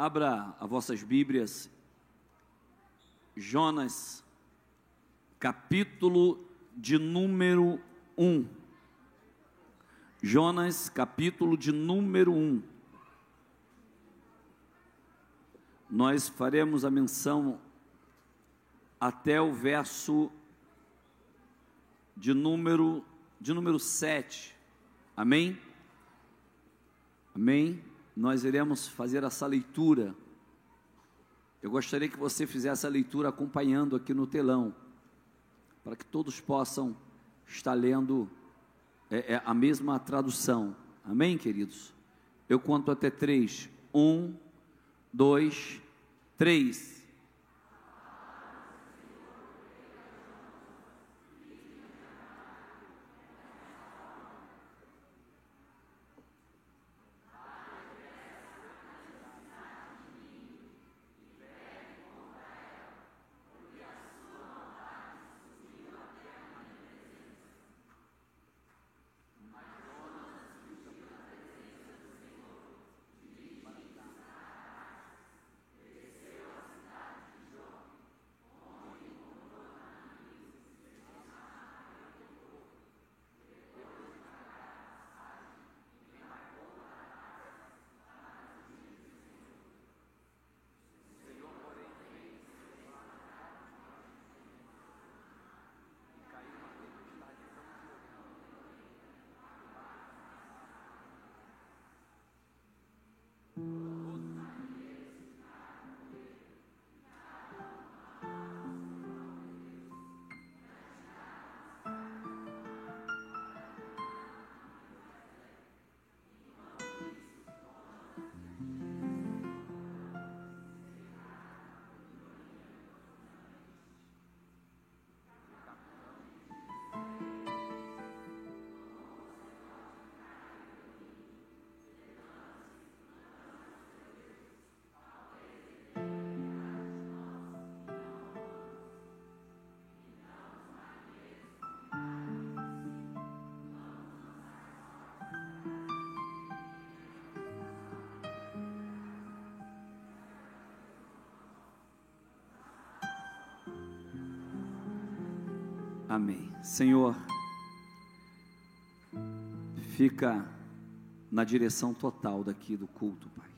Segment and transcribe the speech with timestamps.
[0.00, 1.68] Abra as vossas Bíblias,
[3.36, 4.24] Jonas,
[5.40, 7.80] capítulo de número
[8.16, 8.46] 1.
[10.22, 12.62] Jonas, capítulo de número 1.
[15.90, 17.60] Nós faremos a menção
[19.00, 20.30] até o verso
[22.16, 23.04] de número
[23.40, 24.54] de número 7.
[25.16, 25.60] Amém?
[27.34, 27.87] Amém?
[28.18, 30.12] Nós iremos fazer essa leitura.
[31.62, 34.74] Eu gostaria que você fizesse a leitura acompanhando aqui no telão,
[35.84, 36.96] para que todos possam
[37.46, 38.28] estar lendo
[39.08, 40.74] é, é, a mesma tradução.
[41.04, 41.94] Amém, queridos?
[42.48, 43.70] Eu conto até três.
[43.94, 44.34] Um,
[45.12, 45.80] dois,
[46.36, 46.97] três.
[156.08, 156.50] Amém.
[156.62, 157.14] Senhor,
[159.94, 160.48] fica
[161.30, 163.48] na direção total daqui do culto, Pai.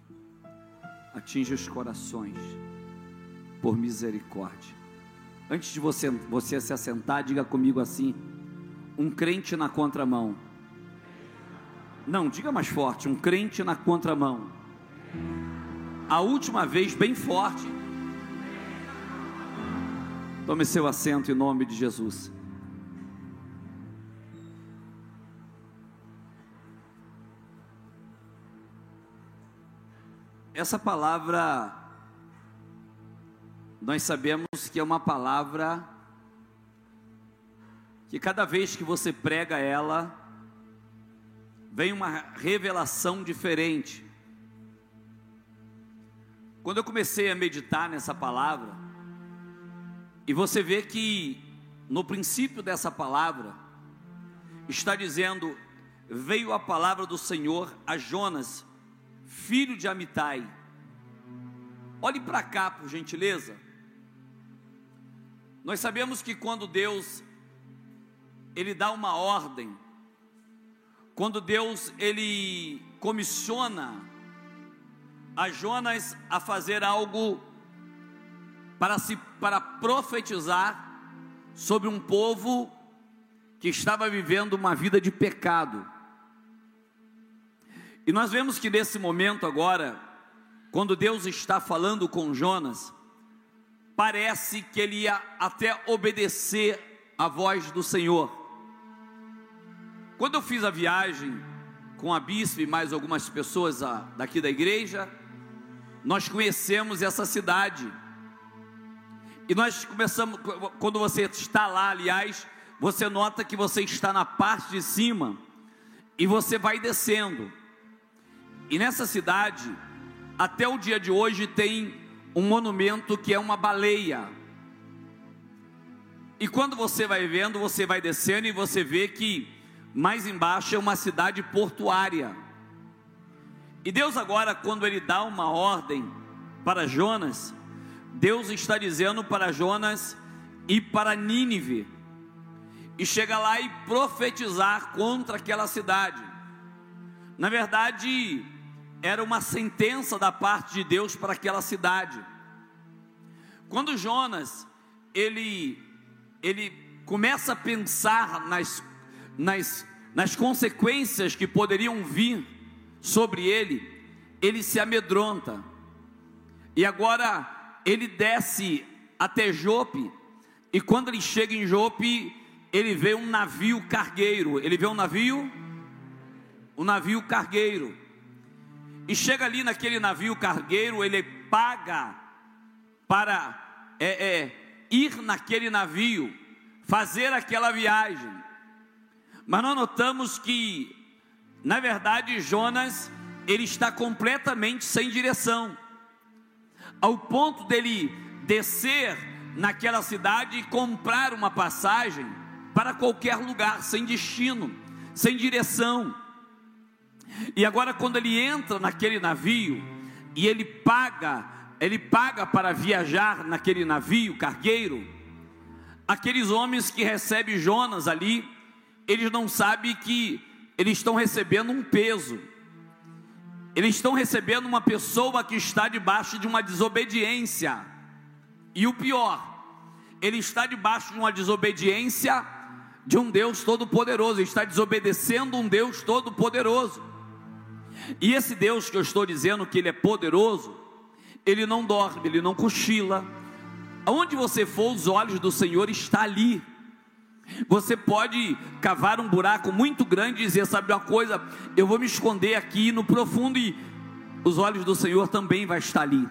[1.14, 2.36] Atinge os corações,
[3.62, 4.74] por misericórdia.
[5.48, 8.16] Antes de você, você se assentar, diga comigo assim:
[8.98, 10.34] um crente na contramão.
[12.04, 14.50] Não, diga mais forte: um crente na contramão.
[16.08, 17.62] A última vez, bem forte.
[20.46, 22.39] Tome seu assento em nome de Jesus.
[30.60, 31.74] Essa palavra,
[33.80, 35.88] nós sabemos que é uma palavra
[38.10, 40.14] que cada vez que você prega ela,
[41.72, 44.04] vem uma revelação diferente.
[46.62, 48.76] Quando eu comecei a meditar nessa palavra,
[50.26, 51.42] e você vê que
[51.88, 53.54] no princípio dessa palavra,
[54.68, 55.56] está dizendo:
[56.06, 58.68] veio a palavra do Senhor a Jonas,
[59.30, 60.46] filho de Amitai.
[62.02, 63.56] Olhe para cá, por gentileza.
[65.62, 67.22] Nós sabemos que quando Deus
[68.56, 69.76] ele dá uma ordem,
[71.14, 74.02] quando Deus ele comissiona
[75.36, 77.40] a Jonas a fazer algo
[78.80, 80.90] para se para profetizar
[81.54, 82.70] sobre um povo
[83.60, 85.99] que estava vivendo uma vida de pecado.
[88.10, 89.96] E nós vemos que nesse momento agora,
[90.72, 92.92] quando Deus está falando com Jonas,
[93.94, 98.28] parece que ele ia até obedecer a voz do Senhor.
[100.18, 101.40] Quando eu fiz a viagem
[101.98, 103.78] com a bispo e mais algumas pessoas
[104.16, 105.08] daqui da igreja,
[106.04, 107.88] nós conhecemos essa cidade.
[109.48, 110.40] E nós começamos,
[110.80, 112.44] quando você está lá, aliás,
[112.80, 115.36] você nota que você está na parte de cima
[116.18, 117.59] e você vai descendo.
[118.70, 119.68] E nessa cidade,
[120.38, 121.94] até o dia de hoje, tem
[122.34, 124.28] um monumento que é uma baleia.
[126.38, 129.48] E quando você vai vendo, você vai descendo e você vê que
[129.92, 132.34] mais embaixo é uma cidade portuária.
[133.84, 136.08] E Deus agora, quando Ele dá uma ordem
[136.64, 137.52] para Jonas,
[138.14, 140.16] Deus está dizendo para Jonas
[140.68, 141.88] ir para Nínive
[142.96, 146.22] e chega lá e profetizar contra aquela cidade.
[147.36, 148.44] Na verdade,
[149.02, 152.24] era uma sentença da parte de Deus para aquela cidade.
[153.68, 154.66] Quando Jonas
[155.14, 155.78] ele
[156.42, 156.72] ele
[157.04, 158.82] começa a pensar nas,
[159.36, 162.46] nas, nas consequências que poderiam vir
[163.00, 163.82] sobre ele,
[164.40, 165.62] ele se amedronta.
[166.74, 168.86] E agora ele desce
[169.18, 170.10] até Jope,
[170.72, 172.34] e quando ele chega em Jope,
[172.72, 174.60] ele vê um navio cargueiro.
[174.60, 175.50] Ele vê um navio,
[176.76, 177.96] um navio cargueiro.
[179.08, 182.14] E chega ali naquele navio cargueiro, ele paga
[183.08, 186.32] para é, é, ir naquele navio,
[186.84, 188.30] fazer aquela viagem.
[189.46, 190.94] Mas nós notamos que,
[191.64, 193.10] na verdade, Jonas,
[193.46, 195.76] ele está completamente sem direção,
[197.00, 198.08] ao ponto dele
[198.44, 199.16] descer
[199.56, 202.26] naquela cidade e comprar uma passagem
[202.74, 204.74] para qualquer lugar, sem destino,
[205.14, 206.14] sem direção.
[207.56, 209.82] E agora, quando ele entra naquele navio
[210.34, 211.44] e ele paga,
[211.78, 215.06] ele paga para viajar naquele navio cargueiro,
[216.06, 218.48] aqueles homens que recebem Jonas ali,
[219.06, 220.40] eles não sabem que
[220.76, 222.38] eles estão recebendo um peso,
[223.74, 227.84] eles estão recebendo uma pessoa que está debaixo de uma desobediência,
[228.74, 229.46] e o pior,
[230.20, 232.44] ele está debaixo de uma desobediência
[233.06, 237.09] de um Deus todo-poderoso, está desobedecendo um Deus todo-poderoso.
[238.20, 240.74] E esse Deus que eu estou dizendo que ele é poderoso,
[241.44, 243.24] ele não dorme, ele não cochila.
[244.06, 246.62] Aonde você for, os olhos do Senhor está ali.
[247.68, 251.42] Você pode cavar um buraco muito grande e dizer, sabe uma coisa,
[251.76, 253.76] eu vou me esconder aqui no profundo e
[254.44, 256.28] os olhos do Senhor também vai estar ali.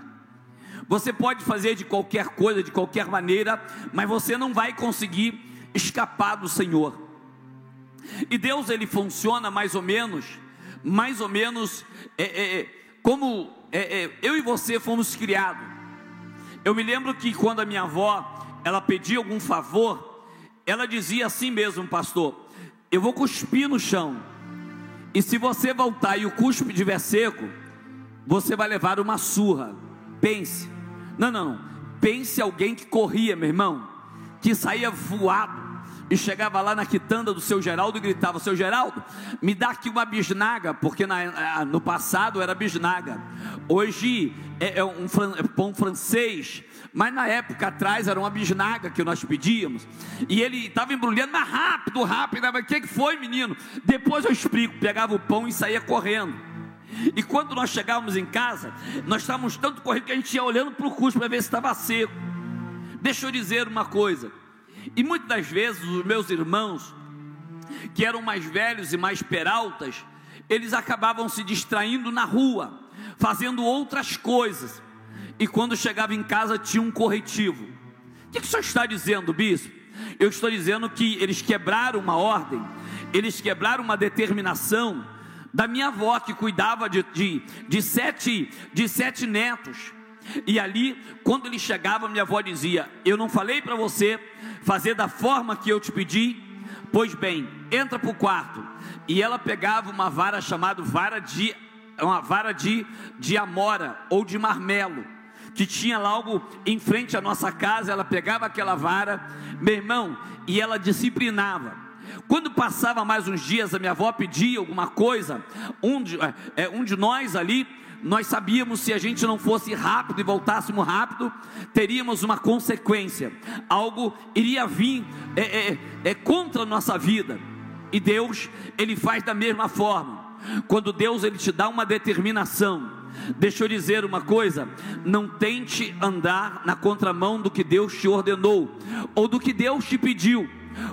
[0.87, 5.39] Você pode fazer de qualquer coisa, de qualquer maneira, mas você não vai conseguir
[5.73, 7.09] escapar do Senhor.
[8.29, 10.25] E Deus ele funciona mais ou menos,
[10.83, 11.85] mais ou menos
[12.17, 12.67] é, é, é
[13.01, 15.61] como é, é, eu e você fomos criados.
[16.63, 20.25] Eu me lembro que quando a minha avó ela pedia algum favor,
[20.65, 22.47] ela dizia assim mesmo, pastor:
[22.91, 24.21] eu vou cuspir no chão.
[25.13, 27.49] E se você voltar e o cuspe estiver seco,
[28.27, 29.75] você vai levar uma surra.
[30.21, 30.69] Pense.
[31.17, 31.69] Não, não, não.
[31.99, 33.89] Pense alguém que corria, meu irmão
[34.41, 35.69] que saía voado
[36.09, 39.03] e chegava lá na quitanda do seu Geraldo e gritava: Seu Geraldo,
[39.41, 43.21] me dá aqui uma bisnaga, porque na, no passado era bisnaga,
[43.67, 45.06] hoje é, é um
[45.38, 46.63] é pão francês,
[46.94, 49.88] mas na época atrás era uma bisnaga que nós pedíamos,
[50.27, 53.55] e ele estava embrulhando, mas rápido, rápido, o que, que foi, menino?
[53.85, 56.50] Depois eu explico, pegava o pão e saía correndo.
[57.15, 58.73] E quando nós chegávamos em casa,
[59.05, 61.47] nós estávamos tanto correndo que a gente ia olhando para o custo para ver se
[61.47, 62.12] estava seco.
[63.00, 64.31] Deixa eu dizer uma coisa.
[65.00, 66.94] E muitas das vezes os meus irmãos,
[67.96, 70.06] que eram mais velhos e mais peraltas,
[70.50, 72.78] eles acabavam se distraindo na rua,
[73.18, 74.84] fazendo outras coisas.
[75.40, 77.63] E quando chegava em casa tinha um corretivo.
[77.63, 79.74] O que, que o senhor está dizendo, bispo?
[80.19, 82.62] Eu estou dizendo que eles quebraram uma ordem,
[83.13, 85.07] eles quebraram uma determinação
[85.54, 89.94] da minha avó que cuidava de, de, de, sete, de sete netos.
[90.45, 94.19] E ali, quando ele chegava, minha avó dizia: Eu não falei para você
[94.63, 96.38] fazer da forma que eu te pedi?
[96.91, 98.65] Pois bem, entra para o quarto.
[99.07, 101.55] E ela pegava uma vara chamada vara de
[102.01, 102.86] uma vara de,
[103.19, 105.03] de amora ou de marmelo,
[105.53, 107.91] que tinha logo em frente à nossa casa.
[107.91, 109.27] Ela pegava aquela vara,
[109.59, 110.17] meu irmão,
[110.48, 111.89] e ela disciplinava.
[112.27, 115.43] Quando passava mais uns dias, a minha avó pedia alguma coisa,
[115.81, 116.17] um de,
[116.55, 117.67] é, um de nós ali
[118.01, 121.32] nós sabíamos se a gente não fosse rápido e voltássemos rápido,
[121.74, 123.32] teríamos uma consequência,
[123.68, 127.39] algo iria vir é, é, é contra a nossa vida.
[127.91, 130.29] E Deus, Ele faz da mesma forma.
[130.68, 132.89] Quando Deus ele te dá uma determinação,
[133.38, 134.68] deixa eu dizer uma coisa:
[135.03, 138.77] não tente andar na contramão do que Deus te ordenou
[139.13, 140.50] ou do que Deus te pediu,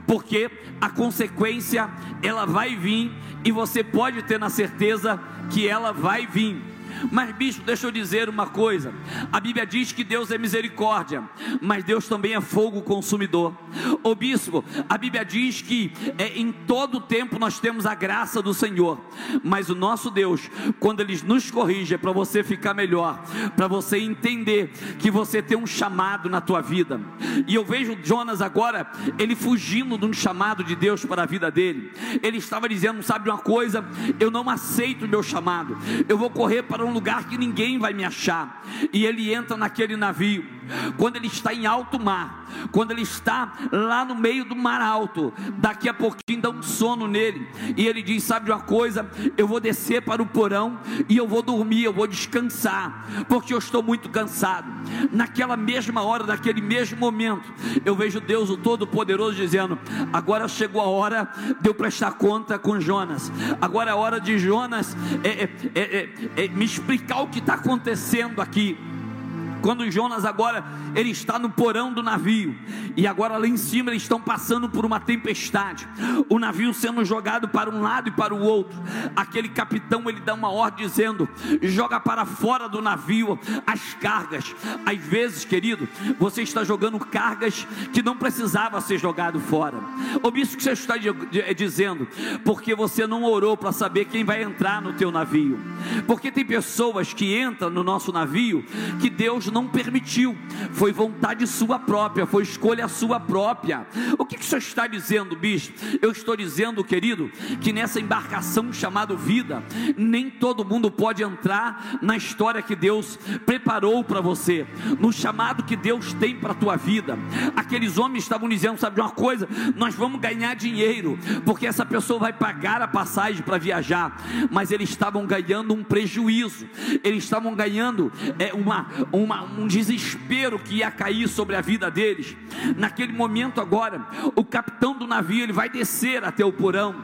[0.07, 1.89] porque a consequência
[2.23, 3.13] ela vai vir
[3.45, 5.21] e você pode ter na certeza
[5.51, 6.76] que ela vai vir.
[7.11, 8.95] Mas, bispo, deixa eu dizer uma coisa:
[9.33, 11.23] a Bíblia diz que Deus é misericórdia,
[11.61, 13.57] mas Deus também é fogo consumidor.
[14.03, 18.55] O bispo, a Bíblia diz que é, em todo tempo nós temos a graça do
[18.55, 19.01] Senhor,
[19.43, 23.23] mas o nosso Deus, quando Ele nos corrige, é para você ficar melhor,
[23.57, 27.01] para você entender que você tem um chamado na tua vida.
[27.47, 31.51] E eu vejo Jonas agora, ele fugindo de um chamado de Deus para a vida
[31.51, 31.93] dele.
[32.23, 33.85] Ele estava dizendo: sabe uma coisa,
[34.19, 35.77] eu não aceito o meu chamado,
[36.09, 38.65] eu vou correr para um lugar que ninguém vai me achar.
[38.93, 40.56] E ele entra naquele navio.
[40.97, 45.33] Quando ele está em alto mar, quando ele está lá no meio do mar alto,
[45.59, 49.09] daqui a pouquinho dá um sono nele, e ele diz: Sabe uma coisa?
[49.37, 53.59] Eu vou descer para o porão e eu vou dormir, eu vou descansar, porque eu
[53.59, 54.67] estou muito cansado.
[55.13, 57.53] Naquela mesma hora, naquele mesmo momento,
[57.85, 59.79] eu vejo Deus, o Todo-Poderoso, dizendo:
[60.13, 61.31] Agora chegou a hora
[61.61, 63.31] de eu prestar conta com Jonas,
[63.61, 65.45] agora é a hora de Jonas é,
[65.75, 68.77] é, é, é me explicar o que está acontecendo aqui.
[69.63, 72.57] Quando Jonas agora ele está no porão do navio
[72.97, 75.87] e agora lá em cima eles estão passando por uma tempestade.
[76.29, 78.79] O navio sendo jogado para um lado e para o outro.
[79.15, 81.29] Aquele capitão ele dá uma ordem dizendo:
[81.63, 84.55] "Joga para fora do navio as cargas".
[84.85, 89.79] Às vezes, querido, você está jogando cargas que não precisava ser jogado fora.
[90.23, 90.95] Ou isso que você está
[91.57, 92.07] dizendo,
[92.45, 95.59] porque você não orou para saber quem vai entrar no teu navio.
[96.07, 98.65] Porque tem pessoas que entram no nosso navio
[99.01, 100.37] que Deus não permitiu.
[100.73, 103.87] Foi vontade sua própria, foi escolha sua própria.
[104.19, 105.79] O que, que o senhor está dizendo, bispo?
[106.03, 109.63] Eu estou dizendo, querido, que nessa embarcação chamada vida,
[109.97, 114.67] nem todo mundo pode entrar na história que Deus preparou para você,
[114.99, 117.19] no chamado que Deus tem para a tua vida.
[117.55, 119.49] Aqueles homens estavam dizendo, sabe de uma coisa?
[119.77, 124.21] Nós vamos ganhar dinheiro, porque essa pessoa vai pagar a passagem para viajar,
[124.51, 126.67] mas eles estavam ganhando um prejuízo,
[127.05, 132.37] eles estavam ganhando é, uma, uma um desespero que ia cair sobre a vida deles.
[132.77, 136.95] Naquele momento agora, o capitão do navio ele vai descer até o porão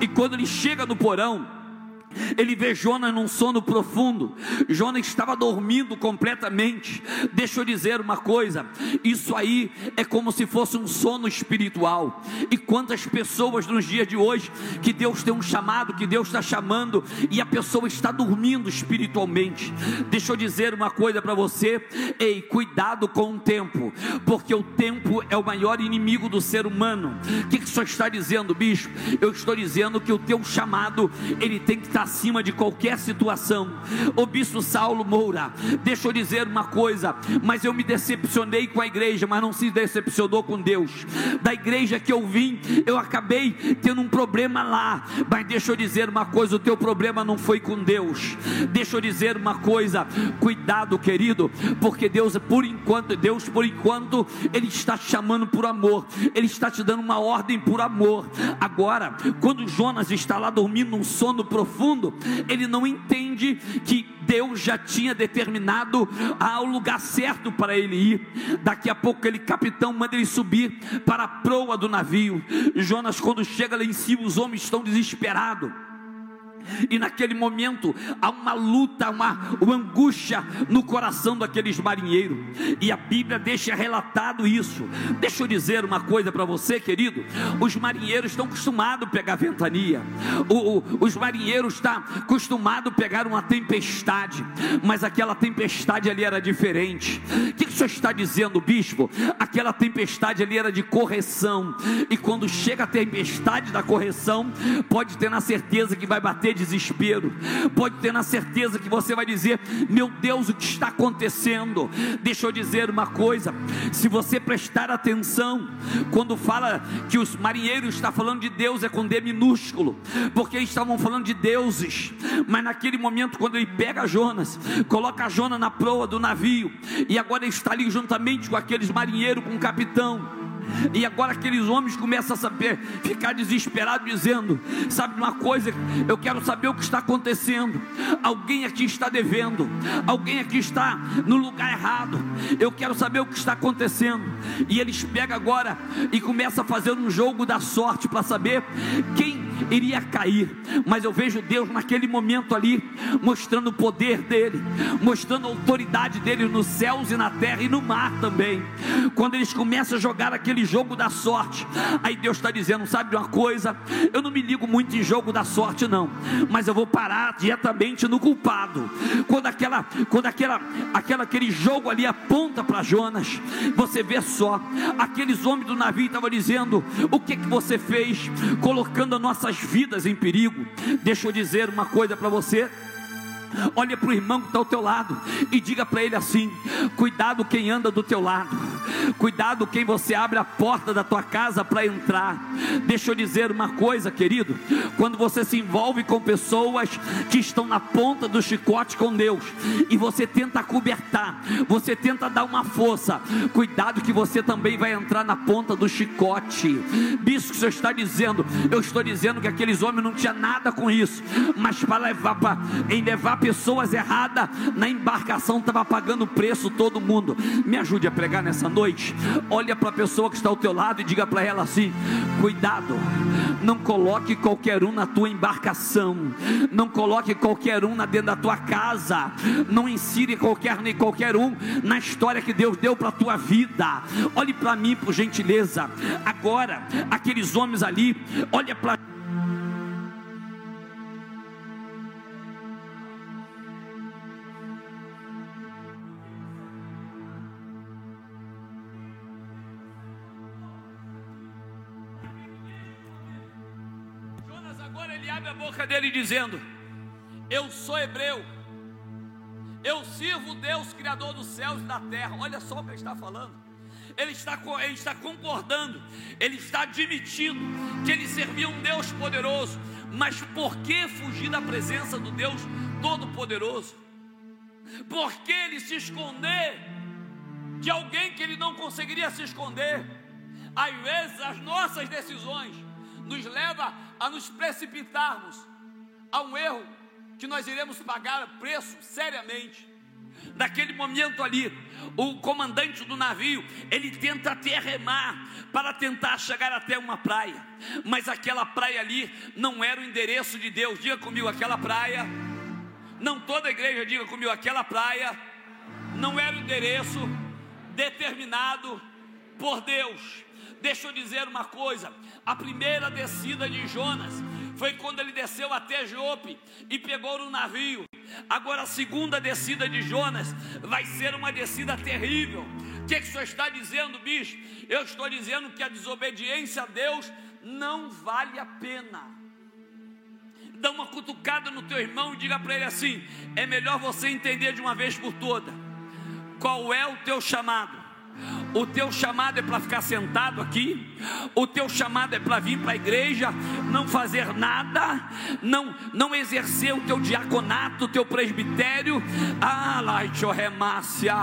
[0.00, 1.46] e quando ele chega no porão,
[2.36, 4.34] ele vê Jonas num sono profundo.
[4.68, 7.02] Jonas estava dormindo completamente.
[7.32, 8.66] Deixa eu dizer uma coisa:
[9.02, 12.22] isso aí é como se fosse um sono espiritual.
[12.50, 14.50] E quantas pessoas nos dias de hoje
[14.82, 19.72] que Deus tem um chamado, que Deus está chamando, e a pessoa está dormindo espiritualmente.
[20.10, 21.84] Deixa eu dizer uma coisa para você:
[22.18, 23.92] ei, cuidado com o tempo,
[24.24, 27.18] porque o tempo é o maior inimigo do ser humano.
[27.44, 28.90] O que, que o senhor está dizendo, bicho?
[29.20, 33.70] Eu estou dizendo que o teu chamado ele tem que estar acima de qualquer situação.
[34.16, 38.86] O bispo Saulo Moura, deixa eu dizer uma coisa, mas eu me decepcionei com a
[38.86, 41.06] igreja, mas não se decepcionou com Deus.
[41.40, 46.08] Da igreja que eu vim, eu acabei tendo um problema lá, mas deixa eu dizer
[46.08, 48.36] uma coisa: o teu problema não foi com Deus.
[48.70, 50.06] Deixa eu dizer uma coisa,
[50.40, 56.06] cuidado, querido, porque Deus, por enquanto, Deus, por enquanto, Ele está te chamando por amor,
[56.34, 58.28] Ele está te dando uma ordem por amor.
[58.60, 62.14] Agora, quando Jonas está lá dormindo um sono profundo, mundo,
[62.48, 66.08] ele não entende que Deus já tinha determinado
[66.40, 68.58] ao lugar certo para ele ir.
[68.62, 70.70] Daqui a pouco aquele capitão manda ele subir
[71.04, 72.42] para a proa do navio.
[72.74, 75.70] Jonas, quando chega lá em cima, os homens estão desesperados.
[76.90, 82.38] E naquele momento há uma luta, uma, uma angústia no coração daqueles marinheiros.
[82.80, 84.88] E a Bíblia deixa relatado isso.
[85.20, 87.24] Deixa eu dizer uma coisa para você, querido.
[87.60, 90.02] Os marinheiros estão acostumados a pegar ventania.
[90.48, 94.44] O, o, os marinheiros estão acostumados a pegar uma tempestade.
[94.82, 97.22] Mas aquela tempestade ali era diferente.
[97.50, 99.10] O que, que o senhor está dizendo, bispo?
[99.38, 101.74] Aquela tempestade ali era de correção.
[102.08, 104.52] E quando chega a tempestade da correção,
[104.88, 107.32] pode ter na certeza que vai bater desespero,
[107.74, 111.90] pode ter na certeza que você vai dizer: Meu Deus, o que está acontecendo?
[112.22, 113.54] Deixa eu dizer uma coisa:
[113.92, 115.68] se você prestar atenção,
[116.10, 119.96] quando fala que os marinheiros estão falando de Deus, é com D minúsculo,
[120.34, 122.12] porque eles estavam falando de deuses,
[122.46, 126.72] mas naquele momento, quando ele pega Jonas, coloca Jonas na proa do navio,
[127.08, 130.42] e agora ele está ali juntamente com aqueles marinheiros, com o capitão.
[130.94, 135.72] E agora aqueles homens começam a saber, ficar desesperados, dizendo: Sabe uma coisa?
[136.08, 137.80] Eu quero saber o que está acontecendo.
[138.22, 139.68] Alguém aqui está devendo,
[140.06, 142.22] alguém aqui está no lugar errado.
[142.58, 144.22] Eu quero saber o que está acontecendo.
[144.68, 145.78] E eles pegam agora
[146.10, 148.62] e começam a fazer um jogo da sorte para saber
[149.16, 150.50] quem iria cair.
[150.86, 152.82] Mas eu vejo Deus naquele momento ali,
[153.22, 154.62] mostrando o poder dele,
[155.00, 158.62] mostrando a autoridade dele nos céus e na terra e no mar também.
[159.14, 161.66] Quando eles começam a jogar aquele jogo da sorte,
[162.02, 163.76] aí Deus está dizendo: sabe de uma coisa?
[164.12, 166.08] Eu não me ligo muito em jogo da sorte, não,
[166.48, 168.88] mas eu vou parar diretamente no culpado.
[169.28, 170.60] Quando aquela, quando aquela,
[170.94, 173.40] aquela aquele jogo ali aponta para Jonas,
[173.76, 174.60] você vê só,
[174.98, 178.30] aqueles homens do navio estavam dizendo: o que que você fez,
[178.60, 180.66] colocando a nossa nossas vidas em perigo.
[181.02, 182.70] Deixa eu dizer uma coisa para você.
[183.74, 186.52] Olha para o irmão que está ao teu lado e diga para ele assim:
[186.96, 188.56] cuidado quem anda do teu lado,
[189.18, 192.36] Cuidado quem você abre a porta da tua casa para entrar.
[192.84, 194.58] Deixa eu dizer uma coisa, querido.
[194.96, 196.88] Quando você se envolve com pessoas
[197.30, 199.42] que estão na ponta do chicote com Deus
[199.88, 203.20] e você tenta cobertar, você tenta dar uma força,
[203.52, 206.80] cuidado que você também vai entrar na ponta do chicote.
[207.24, 210.90] Que o Senhor está dizendo, eu estou dizendo que aqueles homens não tinham nada com
[210.90, 211.22] isso,
[211.56, 217.36] mas para levar para em levar pessoas erradas na embarcação estava pagando preço todo mundo.
[217.66, 219.14] Me ajude a pregar nessa noite.
[219.50, 221.92] Olha para a pessoa que está ao teu lado e diga para ela assim:
[222.40, 222.96] cuidado,
[223.60, 226.16] não coloque qualquer um na tua embarcação,
[226.70, 229.32] não coloque qualquer um na dentro da tua casa,
[229.68, 234.02] não insire qualquer nem qualquer um na história que Deus deu para a tua vida.
[234.36, 235.90] Olhe para mim, por gentileza.
[236.24, 238.16] Agora, aqueles homens ali,
[238.52, 238.98] olha para
[255.92, 256.60] dele dizendo:
[257.50, 258.44] Eu sou hebreu,
[259.84, 262.36] eu sirvo Deus, Criador dos céus e da terra.
[262.38, 263.60] Olha só o que ele está falando.
[264.16, 266.02] Ele está, ele está concordando,
[266.38, 267.60] ele está admitindo
[268.04, 269.80] que ele servia um Deus poderoso,
[270.12, 272.60] mas por que fugir da presença do Deus
[273.00, 273.96] Todo-Poderoso?
[275.08, 276.78] Por que ele se esconder
[277.80, 280.04] de alguém que ele não conseguiria se esconder?
[280.76, 282.76] Às vezes as nossas decisões
[283.24, 285.71] nos leva a nos precipitarmos
[286.32, 286.82] a um erro
[287.38, 289.86] que nós iremos pagar preço seriamente.
[290.56, 291.72] Naquele momento ali,
[292.16, 297.64] o comandante do navio, ele tenta até remar para tentar chegar até uma praia,
[298.04, 300.98] mas aquela praia ali não era o endereço de Deus.
[300.98, 302.26] Diga comigo, aquela praia,
[303.20, 305.38] não toda a igreja, diga comigo, aquela praia
[306.16, 307.20] não era o endereço
[307.94, 309.00] determinado
[309.58, 310.44] por Deus.
[310.80, 312.12] Deixa eu dizer uma coisa:
[312.44, 314.32] a primeira descida de Jonas
[314.76, 318.04] foi quando ele desceu até Jope e pegou no navio.
[318.48, 322.64] Agora a segunda descida de Jonas vai ser uma descida terrível.
[323.02, 324.58] O que, que o senhor está dizendo, bicho?
[324.88, 327.30] Eu estou dizendo que a desobediência a Deus
[327.62, 329.22] não vale a pena.
[330.74, 333.22] Dá uma cutucada no teu irmão e diga para ele assim:
[333.54, 335.72] é melhor você entender de uma vez por toda
[336.58, 338.01] qual é o teu chamado
[338.74, 341.06] o teu chamado é para ficar sentado aqui,
[341.54, 343.50] o teu chamado é para vir para a igreja,
[343.90, 345.28] não fazer nada,
[345.62, 349.22] não não exercer o teu diaconato, o teu presbitério.
[349.60, 350.00] Ah,
[350.54, 351.34] remácia.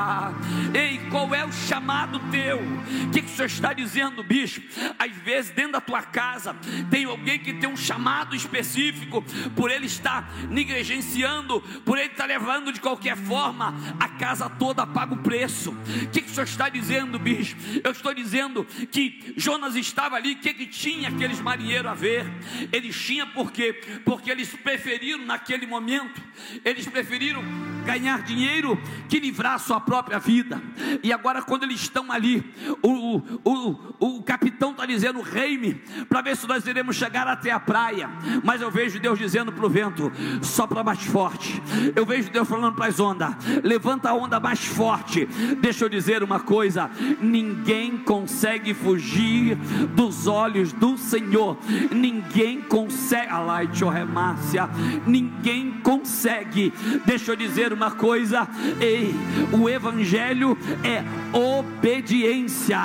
[0.73, 2.59] Ei, qual é o chamado teu?
[2.59, 4.61] O que, que o senhor está dizendo, bicho?
[4.97, 6.55] Às vezes, dentro da tua casa,
[6.89, 9.23] tem alguém que tem um chamado específico,
[9.55, 15.13] por ele estar negligenciando, por ele estar levando de qualquer forma, a casa toda paga
[15.13, 15.71] o preço.
[15.71, 16.78] O que, que o senhor está dizendo,
[17.19, 17.59] bispo.
[17.83, 22.25] Eu estou dizendo que Jonas estava ali, o que, que tinha aqueles marinheiros a ver?
[22.71, 23.73] Eles tinham por quê?
[24.05, 26.21] Porque eles preferiram naquele momento,
[26.63, 27.43] eles preferiram
[27.89, 30.61] ganhar dinheiro que livrar sua própria vida.
[31.01, 32.43] E agora, quando eles estão ali,
[32.83, 35.73] o, o, o, o capitão está dizendo: rei-me,
[36.07, 38.09] para ver se nós iremos chegar até a praia.
[38.43, 40.11] Mas eu vejo Deus dizendo para o vento:
[40.41, 41.61] sopra mais forte.
[41.95, 45.25] Eu vejo Deus falando para as ondas: levanta a onda mais forte.
[45.59, 46.68] Deixa eu dizer uma coisa:
[47.21, 49.55] ninguém consegue fugir
[49.95, 51.57] dos olhos do Senhor.
[51.91, 53.29] Ninguém consegue,
[55.05, 56.73] ninguém consegue.
[57.05, 58.47] Deixa eu dizer uma coisa:
[58.79, 59.13] ei,
[59.51, 61.03] o Evangelho é
[61.35, 62.79] obediência.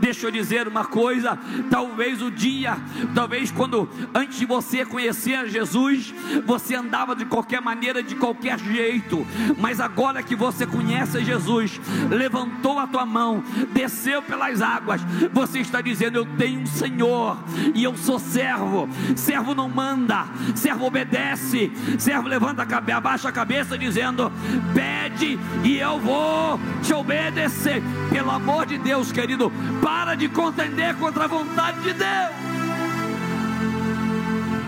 [0.00, 1.38] Deixa eu dizer uma coisa:
[1.70, 2.76] talvez o dia,
[3.14, 9.26] talvez quando antes de você conhecer Jesus, você andava de qualquer maneira, de qualquer jeito,
[9.58, 13.25] mas agora que você conhece Jesus, levantou a tua mão,
[13.72, 15.00] desceu pelas águas,
[15.32, 17.38] você está dizendo: Eu tenho um Senhor
[17.74, 18.88] e eu sou servo.
[19.16, 24.30] Servo não manda, servo obedece, servo levanta a cabeça, abaixa a cabeça, dizendo:
[24.74, 27.82] Pede e eu vou te obedecer.
[28.10, 29.50] Pelo amor de Deus, querido,
[29.82, 32.36] para de contender contra a vontade de Deus.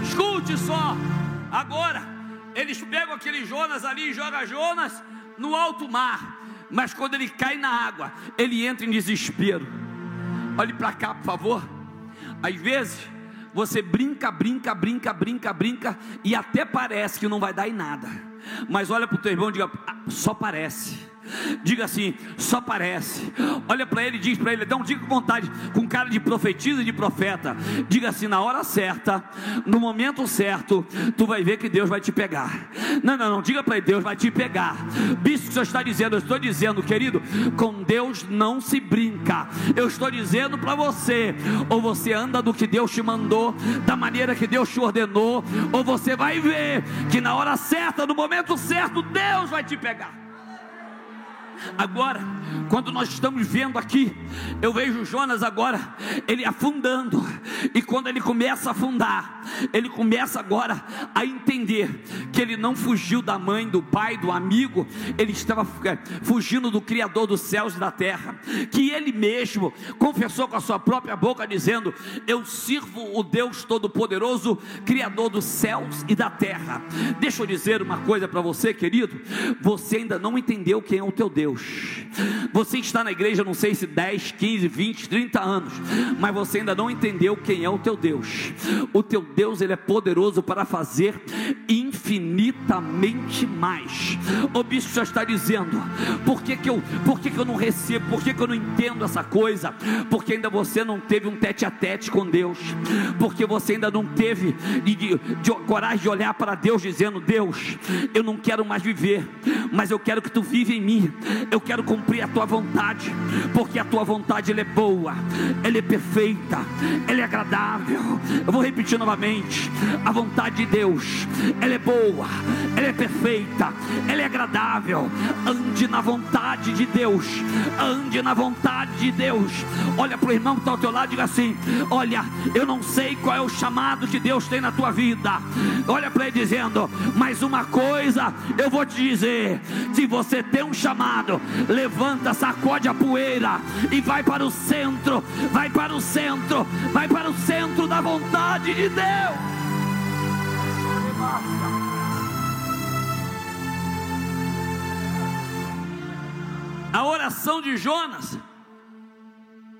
[0.02, 0.96] Escute só,
[1.50, 2.02] agora
[2.54, 5.02] eles pegam aquele Jonas ali e jogam Jonas
[5.38, 6.37] no alto mar
[6.70, 9.66] mas quando ele cai na água, ele entra em desespero.
[10.56, 11.68] Olhe para cá, por favor.
[12.42, 13.08] Às vezes,
[13.54, 18.08] você brinca, brinca, brinca, brinca, brinca, e até parece que não vai dar em nada.
[18.68, 21.07] Mas olha para o teu irmão e diga: ah, só parece.
[21.62, 23.32] Diga assim, só parece.
[23.68, 26.82] Olha para ele diz para ele, dá um diga com vontade, com cara de profetisa
[26.82, 27.56] e de profeta.
[27.88, 29.22] Diga assim, na hora certa,
[29.66, 30.86] no momento certo,
[31.16, 32.70] tu vai ver que Deus vai te pegar.
[33.02, 34.76] Não, não, não, diga para ele, Deus vai te pegar.
[35.20, 37.22] Bispo, senhor está dizendo, eu estou dizendo, querido,
[37.56, 39.48] com Deus não se brinca.
[39.76, 41.34] Eu estou dizendo para você,
[41.68, 43.54] ou você anda do que Deus te mandou,
[43.86, 48.14] da maneira que Deus te ordenou, ou você vai ver que na hora certa, no
[48.14, 50.27] momento certo, Deus vai te pegar.
[51.76, 52.20] Agora,
[52.68, 54.14] quando nós estamos vendo aqui,
[54.60, 57.24] eu vejo Jonas agora, ele afundando,
[57.74, 60.84] e quando ele começa a afundar, ele começa agora
[61.14, 61.88] a entender
[62.32, 66.80] que ele não fugiu da mãe, do pai, do amigo, ele estava é, fugindo do
[66.80, 68.38] Criador dos céus e da terra,
[68.70, 71.92] que ele mesmo confessou com a sua própria boca, dizendo:
[72.26, 76.82] Eu sirvo o Deus Todo-Poderoso, Criador dos céus e da terra.
[77.20, 79.20] Deixa eu dizer uma coisa para você, querido,
[79.60, 82.06] você ainda não entendeu quem é o teu Deus.
[82.52, 85.72] Você está na igreja, não sei se 10, 15, 20, 30 anos,
[86.18, 88.52] mas você ainda não entendeu quem é o teu Deus.
[88.92, 91.20] O teu Deus, ele é poderoso para fazer
[91.68, 94.18] infinitamente mais.
[94.54, 95.80] O bispo já está dizendo:
[96.24, 98.08] por que, que, eu, por que, que eu não recebo?
[98.10, 99.74] Por que, que eu não entendo essa coisa?
[100.10, 102.58] Porque ainda você não teve um tete a tete com Deus,
[103.18, 104.52] porque você ainda não teve
[104.84, 107.78] de, de, de coragem de olhar para Deus, dizendo: Deus,
[108.14, 109.28] eu não quero mais viver,
[109.72, 111.12] mas eu quero que tu vive em mim
[111.50, 113.12] eu quero cumprir a tua vontade,
[113.52, 115.14] porque a tua vontade ela é boa,
[115.62, 116.58] ela é perfeita,
[117.06, 118.20] ela é agradável.
[118.46, 119.70] Eu vou repetir novamente:
[120.04, 121.26] a vontade de Deus,
[121.60, 122.26] ela é boa,
[122.76, 123.72] ela é perfeita,
[124.08, 125.10] ela é agradável.
[125.46, 127.26] Ande na vontade de Deus,
[127.80, 129.52] ande na vontade de Deus.
[129.96, 131.56] Olha para o irmão que está ao teu lado e diga assim:
[131.90, 135.40] Olha, eu não sei qual é o chamado que Deus tem na tua vida.
[135.86, 139.60] Olha para ele dizendo: Mas uma coisa eu vou te dizer:
[139.92, 145.20] se você tem um chamado, levanta, sacode a poeira e vai para o centro,
[145.52, 149.58] vai para o centro, vai para o centro da vontade de Deus.
[156.92, 158.38] A oração de Jonas.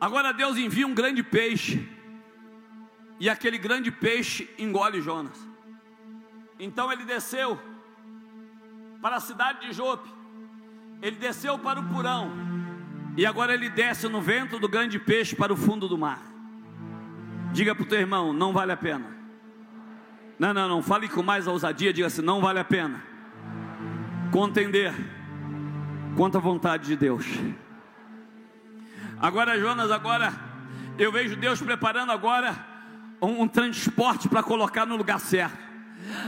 [0.01, 1.89] Agora Deus envia um grande peixe.
[3.19, 5.37] E aquele grande peixe engole Jonas.
[6.59, 7.61] Então ele desceu
[9.01, 10.18] para a cidade de Jope.
[11.01, 12.31] Ele desceu para o porão.
[13.17, 16.23] E agora ele desce no vento do grande peixe para o fundo do mar.
[17.53, 19.07] Diga para o teu irmão: não vale a pena.
[20.39, 20.83] Não, não, não.
[20.83, 21.93] Fale com mais ousadia.
[21.93, 23.03] Diga assim: não vale a pena.
[24.31, 24.95] Contender
[26.17, 27.27] contra a vontade de Deus.
[29.21, 30.33] Agora, Jonas, agora
[30.97, 32.57] eu vejo Deus preparando agora
[33.21, 35.68] um, um transporte para colocar no lugar certo.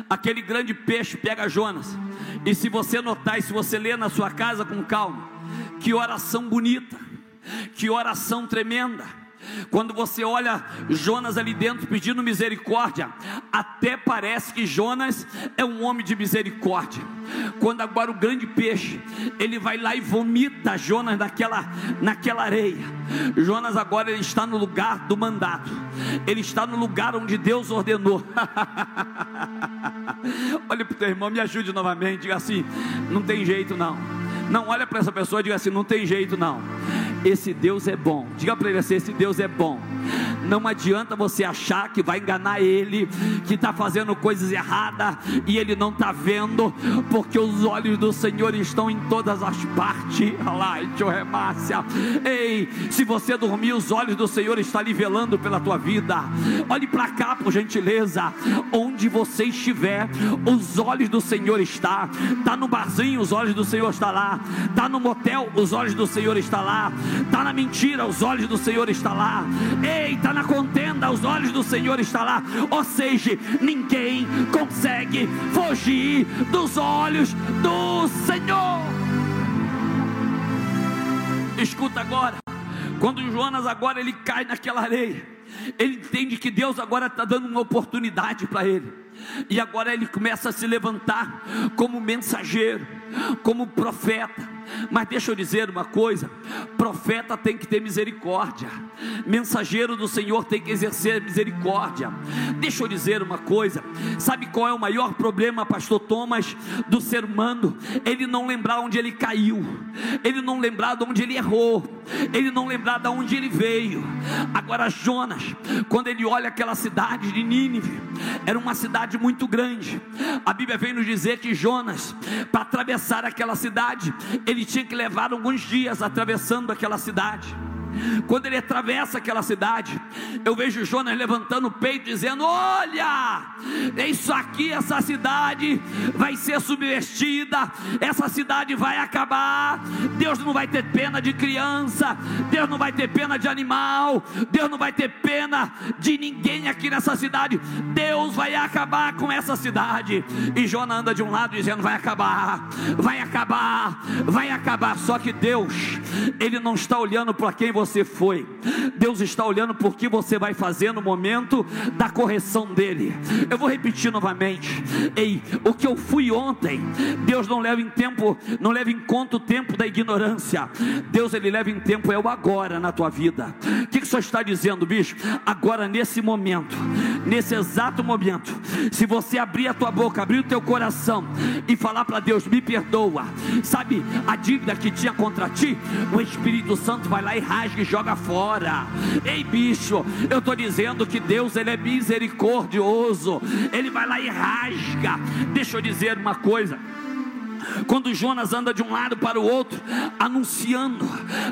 [0.09, 1.97] Aquele grande peixe pega Jonas.
[2.45, 5.29] E se você notar, e se você ler na sua casa com calma,
[5.81, 6.99] que oração bonita,
[7.75, 9.21] que oração tremenda.
[9.71, 13.09] Quando você olha Jonas ali dentro pedindo misericórdia,
[13.51, 17.03] até parece que Jonas é um homem de misericórdia.
[17.59, 19.01] Quando agora o grande peixe,
[19.39, 21.65] ele vai lá e vomita Jonas naquela,
[22.03, 22.85] naquela areia.
[23.37, 25.71] Jonas agora ele está no lugar do mandato.
[26.27, 28.23] Ele está no lugar onde Deus ordenou.
[30.69, 32.23] olha para o teu irmão, me ajude novamente.
[32.23, 32.65] Diga assim:
[33.11, 33.97] não tem jeito não.
[34.51, 36.61] Não olha para essa pessoa e diga assim: não tem jeito não.
[37.25, 38.27] Esse Deus é bom.
[38.37, 39.81] Diga para ele assim: esse Deus é bom.
[40.45, 43.09] Não adianta você achar que vai enganar ele,
[43.47, 46.73] que está fazendo coisas erradas e ele não está vendo,
[47.11, 50.33] porque os olhos do Senhor estão em todas as partes.
[52.25, 56.17] Ei, se você dormir, os olhos do Senhor estão nivelando pela tua vida.
[56.69, 58.33] Olhe para cá, por gentileza.
[58.73, 60.09] Onde você estiver,
[60.47, 62.09] os olhos do Senhor está.
[62.39, 64.41] Está no barzinho, os olhos do Senhor está lá.
[64.69, 66.93] Está no motel, os olhos do Senhor está lá.
[67.23, 69.45] Está na mentira, os olhos do Senhor está lá.
[69.83, 72.43] Ei, está na contenda, os olhos do Senhor está lá.
[72.71, 78.81] Ou seja, ninguém consegue fugir dos olhos do Senhor.
[81.59, 82.37] Escuta agora,
[83.01, 85.27] quando Jonas agora ele cai naquela areia,
[85.79, 88.93] ele entende que Deus agora está dando uma oportunidade para ele.
[89.51, 91.43] E agora ele começa a se levantar
[91.77, 92.87] como mensageiro,
[93.43, 94.61] como profeta.
[94.91, 96.31] Mas deixa eu dizer uma coisa:
[96.77, 98.69] profeta tem que ter misericórdia,
[99.27, 102.13] mensageiro do Senhor tem que exercer misericórdia.
[102.59, 103.83] Deixa eu dizer uma coisa:
[104.19, 106.57] sabe qual é o maior problema, Pastor Thomas,
[106.89, 107.77] do ser humano?
[108.05, 109.65] Ele não lembrar onde ele caiu,
[110.23, 111.83] ele não lembrar de onde ele errou,
[112.33, 114.05] ele não lembrar de onde ele veio.
[114.55, 115.43] Agora, Jonas,
[115.89, 118.01] quando ele olha aquela cidade de Nínive,
[118.47, 120.01] era uma cidade muito grande.
[120.45, 122.15] A Bíblia vem nos dizer que Jonas,
[122.53, 124.15] para atravessar aquela cidade,
[124.47, 127.55] ele tinha que levar alguns dias atravessando aquela cidade.
[128.27, 130.01] Quando ele atravessa aquela cidade,
[130.45, 133.55] eu vejo Jonas levantando o peito, dizendo: Olha,
[134.09, 135.81] isso aqui, essa cidade
[136.15, 139.81] vai ser subvertida, essa cidade vai acabar.
[140.17, 142.17] Deus não vai ter pena de criança,
[142.51, 146.89] Deus não vai ter pena de animal, Deus não vai ter pena de ninguém aqui
[146.89, 147.59] nessa cidade.
[147.93, 150.25] Deus vai acabar com essa cidade.
[150.55, 154.97] E Jonas anda de um lado dizendo: Vai acabar, vai acabar, vai acabar.
[154.99, 155.73] Só que Deus,
[156.39, 158.47] Ele não está olhando para quem você você foi.
[158.97, 161.65] Deus está olhando por que você vai fazer no momento
[161.95, 163.15] da correção dele.
[163.49, 164.83] Eu vou repetir novamente.
[165.17, 166.81] Ei, o que eu fui ontem,
[167.25, 170.69] Deus não leva em tempo, não leva em conta o tempo da ignorância.
[171.11, 173.55] Deus ele leva em tempo é o agora na tua vida.
[173.85, 175.17] O que, que o senhor está dizendo, bicho?
[175.45, 176.77] Agora nesse momento,
[177.25, 178.55] nesse exato momento,
[178.93, 181.25] se você abrir a tua boca, abrir o teu coração
[181.67, 183.25] e falar para Deus, me perdoa.
[183.63, 185.79] Sabe a dívida que tinha contra ti?
[186.13, 188.87] O Espírito Santo vai lá e rasga rasga e joga fora.
[189.25, 193.41] Ei, bicho, eu estou dizendo que Deus ele é misericordioso.
[193.73, 195.19] Ele vai lá e rasga.
[195.53, 196.79] Deixa eu dizer uma coisa.
[197.87, 199.81] Quando Jonas anda de um lado para o outro,
[200.19, 201.09] anunciando,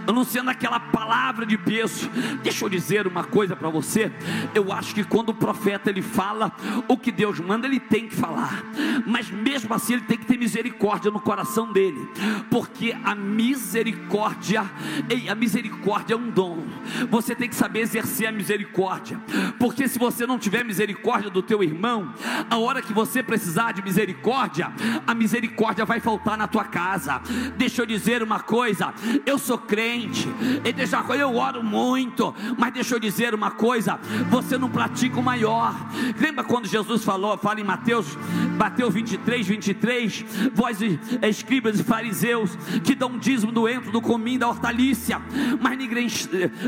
[0.07, 2.09] anunciando aquela palavra de peso.
[2.43, 4.13] Deixa eu dizer uma coisa para você.
[4.55, 6.53] Eu acho que quando o profeta ele fala
[6.87, 8.63] o que Deus manda, ele tem que falar.
[9.07, 12.09] Mas mesmo assim ele tem que ter misericórdia no coração dele,
[12.51, 14.69] porque a misericórdia,
[15.09, 16.63] ei, a misericórdia é um dom.
[17.11, 19.21] Você tem que saber exercer a misericórdia,
[19.59, 22.13] porque se você não tiver misericórdia do teu irmão,
[22.49, 24.73] a hora que você precisar de misericórdia,
[25.07, 27.21] a misericórdia vai faltar na tua casa.
[27.57, 28.93] Deixa eu dizer uma coisa:
[29.25, 30.29] eu sou crente,
[30.65, 35.23] e deixa eu oro muito, mas deixa eu dizer uma coisa: você não pratica o
[35.23, 35.75] maior.
[36.21, 38.17] Lembra quando Jesus falou, fala em Mateus,
[38.59, 40.79] Mateus 23, 23, vós
[41.23, 45.21] escribas e fariseus que dão dízimo do entro, do cominho, da hortaliça,
[45.61, 45.79] mas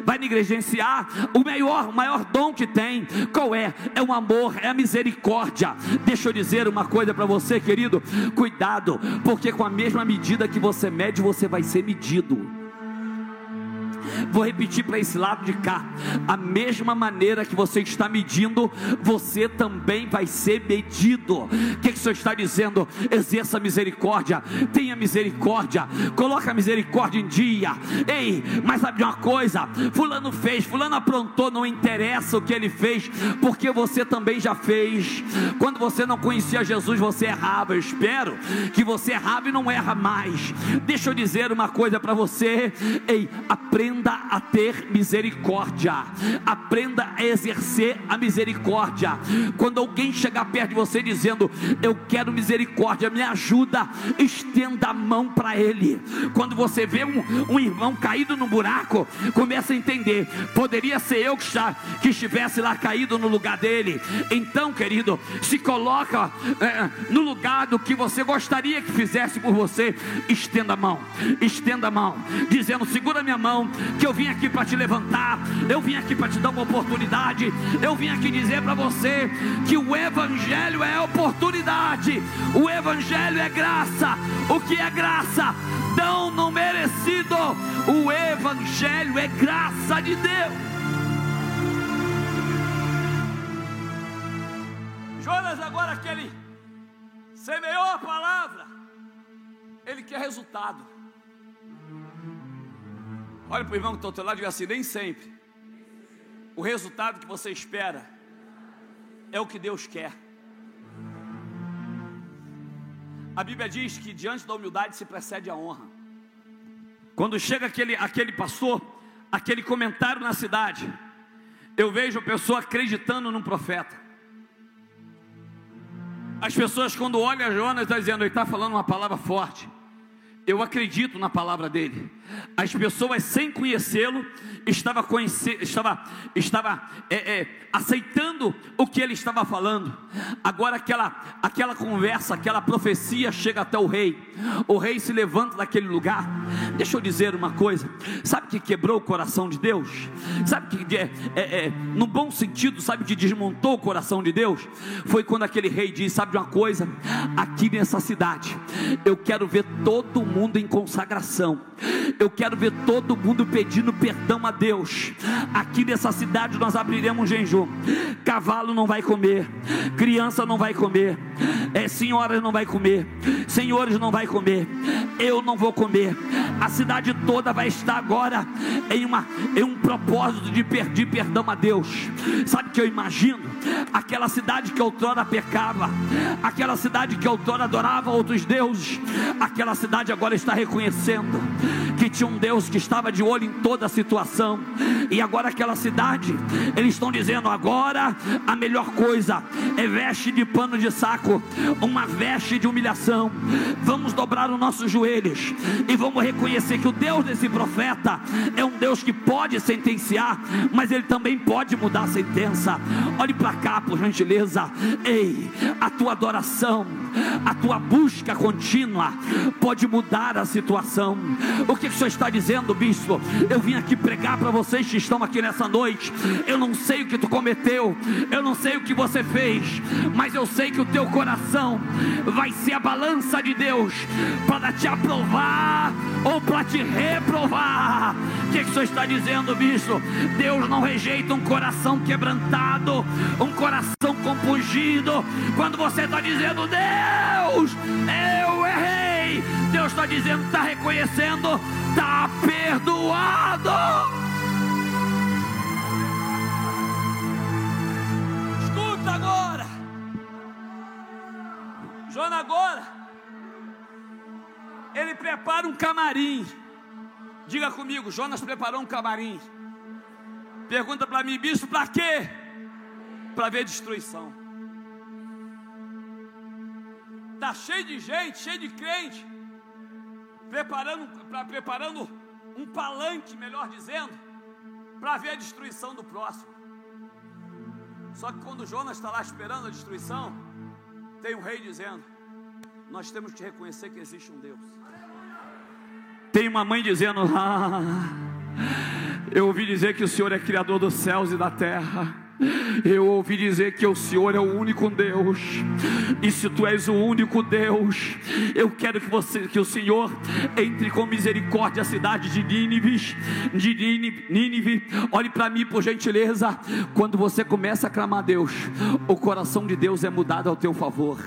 [0.05, 3.07] vai negligenciar o maior, o maior dom que tem.
[3.33, 3.75] Qual é?
[3.95, 5.75] É o amor, é a misericórdia.
[6.05, 8.03] Deixa eu dizer uma coisa para você, querido:
[8.35, 12.60] cuidado, porque com a mesma medida que você mede, você vai ser medido.
[14.31, 15.85] Vou repetir para esse lado de cá:
[16.27, 18.71] a mesma maneira que você está medindo,
[19.03, 21.45] você também vai ser medido.
[21.45, 21.49] O
[21.81, 22.89] que, que o Senhor está dizendo?
[23.11, 27.73] Exerça misericórdia, tenha misericórdia, coloca a misericórdia em dia.
[28.07, 29.69] Ei, mas sabe de uma coisa?
[29.93, 33.11] Fulano fez, Fulano aprontou, não interessa o que ele fez,
[33.41, 35.23] porque você também já fez.
[35.59, 37.75] Quando você não conhecia Jesus, você errava.
[37.75, 38.39] Eu espero
[38.73, 40.53] que você errava e não erra mais.
[40.85, 42.73] Deixa eu dizer uma coisa para você.
[43.07, 46.05] Ei, aprenda aprenda a ter misericórdia,
[46.47, 49.19] aprenda a exercer a misericórdia.
[49.57, 51.51] Quando alguém chegar perto de você dizendo,
[51.83, 56.01] Eu quero misericórdia, me ajuda, estenda a mão para ele.
[56.35, 61.37] Quando você vê um, um, irmão caído no buraco, começa a entender: poderia ser eu
[61.37, 64.01] que, está, que estivesse lá caído no lugar dele.
[64.31, 69.95] Então, querido, se coloca é, no lugar do que você gostaria que fizesse por você,
[70.29, 71.01] estenda a mão,
[71.41, 72.17] estenda a mão,
[72.49, 75.39] dizendo: segura minha mão, que eu vim aqui para te levantar,
[75.69, 79.31] eu vim aqui para te dar uma oportunidade, eu vim aqui dizer para você
[79.69, 82.23] que o Evangelho é oportunidade,
[82.55, 84.17] o Evangelho é graça,
[84.49, 85.55] o que é graça?
[85.97, 87.37] Dão não merecido,
[87.87, 90.71] o Evangelho é graça de Deus.
[95.23, 96.33] Jonas, agora que ele
[97.35, 98.67] semeou a palavra,
[99.87, 101.00] ele quer resultado.
[103.51, 105.41] Olha para o irmão que está ao teu lado e diga assim: nem sempre
[106.55, 108.09] o resultado que você espera
[109.33, 110.13] é o que Deus quer.
[113.35, 115.87] A Bíblia diz que diante da humildade se precede a honra.
[117.15, 118.81] Quando chega aquele, aquele pastor,
[119.33, 120.93] aquele comentário na cidade,
[121.77, 123.99] eu vejo a pessoa acreditando num profeta.
[126.41, 129.69] As pessoas, quando olham a Jonas, estão dizendo: ele está falando uma palavra forte.
[130.47, 132.11] Eu acredito na palavra dele.
[132.57, 134.25] As pessoas sem conhecê-lo
[134.67, 135.07] estava,
[135.61, 139.97] estava, estava é, é, aceitando o que ele estava falando.
[140.43, 144.19] Agora aquela, aquela conversa, aquela profecia chega até o rei.
[144.67, 146.29] O rei se levanta daquele lugar.
[146.77, 147.89] Deixa eu dizer uma coisa.
[148.25, 149.89] Sabe que quebrou o coração de Deus?
[150.47, 154.69] Sabe que é, é, é, no bom sentido, sabe que desmontou o coração de Deus?
[155.07, 156.89] Foi quando aquele rei disse: sabe uma coisa?
[157.37, 158.57] Aqui nessa cidade,
[159.05, 161.61] eu quero ver todo mundo em consagração.
[162.21, 165.11] Eu quero ver todo mundo pedindo perdão a Deus.
[165.55, 167.67] Aqui nessa cidade nós abriremos um jejum.
[168.27, 169.49] Cavalo não vai comer,
[169.97, 171.19] criança não vai comer,
[171.73, 173.07] é, senhoras não vai comer,
[173.49, 174.69] senhores não vai comer,
[175.19, 176.15] eu não vou comer.
[176.61, 178.47] A cidade toda vai estar agora
[178.91, 181.89] em, uma, em um propósito de pedir perdão a Deus.
[182.45, 183.41] Sabe que eu imagino?
[183.93, 185.91] Aquela cidade que outrora pecava,
[186.43, 189.01] aquela cidade que outrora adorava outros deuses,
[189.39, 191.41] aquela cidade agora está reconhecendo
[191.99, 194.59] que tinha um Deus que estava de olho em toda a situação,
[195.11, 196.35] e agora aquela cidade,
[196.75, 199.43] eles estão dizendo: agora a melhor coisa
[199.77, 201.43] é veste de pano de saco,
[201.81, 203.31] uma veste de humilhação.
[203.83, 205.53] Vamos dobrar os nossos joelhos
[205.89, 208.21] e vamos reconhecer que o Deus desse profeta
[208.57, 210.41] é um Deus que pode sentenciar,
[210.73, 212.81] mas ele também pode mudar a sentença.
[213.19, 214.71] Olhe para cá, por gentileza.
[215.05, 216.87] Ei, a tua adoração,
[217.45, 219.13] a tua busca contínua
[219.61, 221.17] pode mudar a situação.
[221.69, 223.21] O que o senhor está dizendo, bispo?
[223.49, 226.13] Eu vim aqui pregar para vocês que estão aqui nessa noite.
[226.47, 227.97] Eu não sei o que tu cometeu,
[228.31, 229.81] eu não sei o que você fez,
[230.15, 231.81] mas eu sei que o teu coração
[232.27, 233.95] vai ser a balança de Deus
[234.47, 235.93] para te aprovar
[236.25, 238.15] ou para te reprovar.
[238.49, 240.01] O que, que o senhor está dizendo, bispo?
[240.37, 243.05] Deus não rejeita um coração quebrantado,
[243.41, 245.25] um coração compungido.
[245.57, 247.73] Quando você está dizendo, Deus,
[248.45, 253.71] eu errei, Deus está dizendo, está reconhecendo, está perdoado.
[258.63, 259.67] Escuta agora,
[262.11, 262.83] Joana agora,
[264.95, 266.47] ele prepara um camarim.
[267.47, 269.41] Diga comigo, Jonas preparou um camarim.
[270.69, 272.40] Pergunta para mim, bispo, para quê?
[273.35, 274.33] Para ver destruição.
[277.39, 279.27] Tá cheio de gente, cheio de crente,
[280.51, 282.09] preparando, pra, preparando
[282.57, 284.13] um palanque, melhor dizendo,
[285.01, 286.51] para ver a destruição do próximo.
[288.15, 290.35] Só que quando Jonas está lá esperando a destruição,
[291.23, 292.03] tem um rei dizendo:
[292.91, 294.61] Nós temos que reconhecer que existe um Deus.
[296.33, 297.81] Tem uma mãe dizendo: Ah,
[299.33, 302.30] eu ouvi dizer que o Senhor é criador dos céus e da terra.
[302.85, 305.39] Eu ouvi dizer que o Senhor é o único Deus.
[306.23, 308.17] E se tu és o único Deus,
[308.55, 310.11] eu quero que você, que o Senhor
[310.57, 313.17] entre com misericórdia à cidade de Nínive,
[313.55, 314.83] de Nínive.
[315.13, 316.59] Olhe para mim por gentileza.
[316.95, 318.53] Quando você começa a clamar a Deus,
[319.07, 321.19] o coração de Deus é mudado ao teu favor.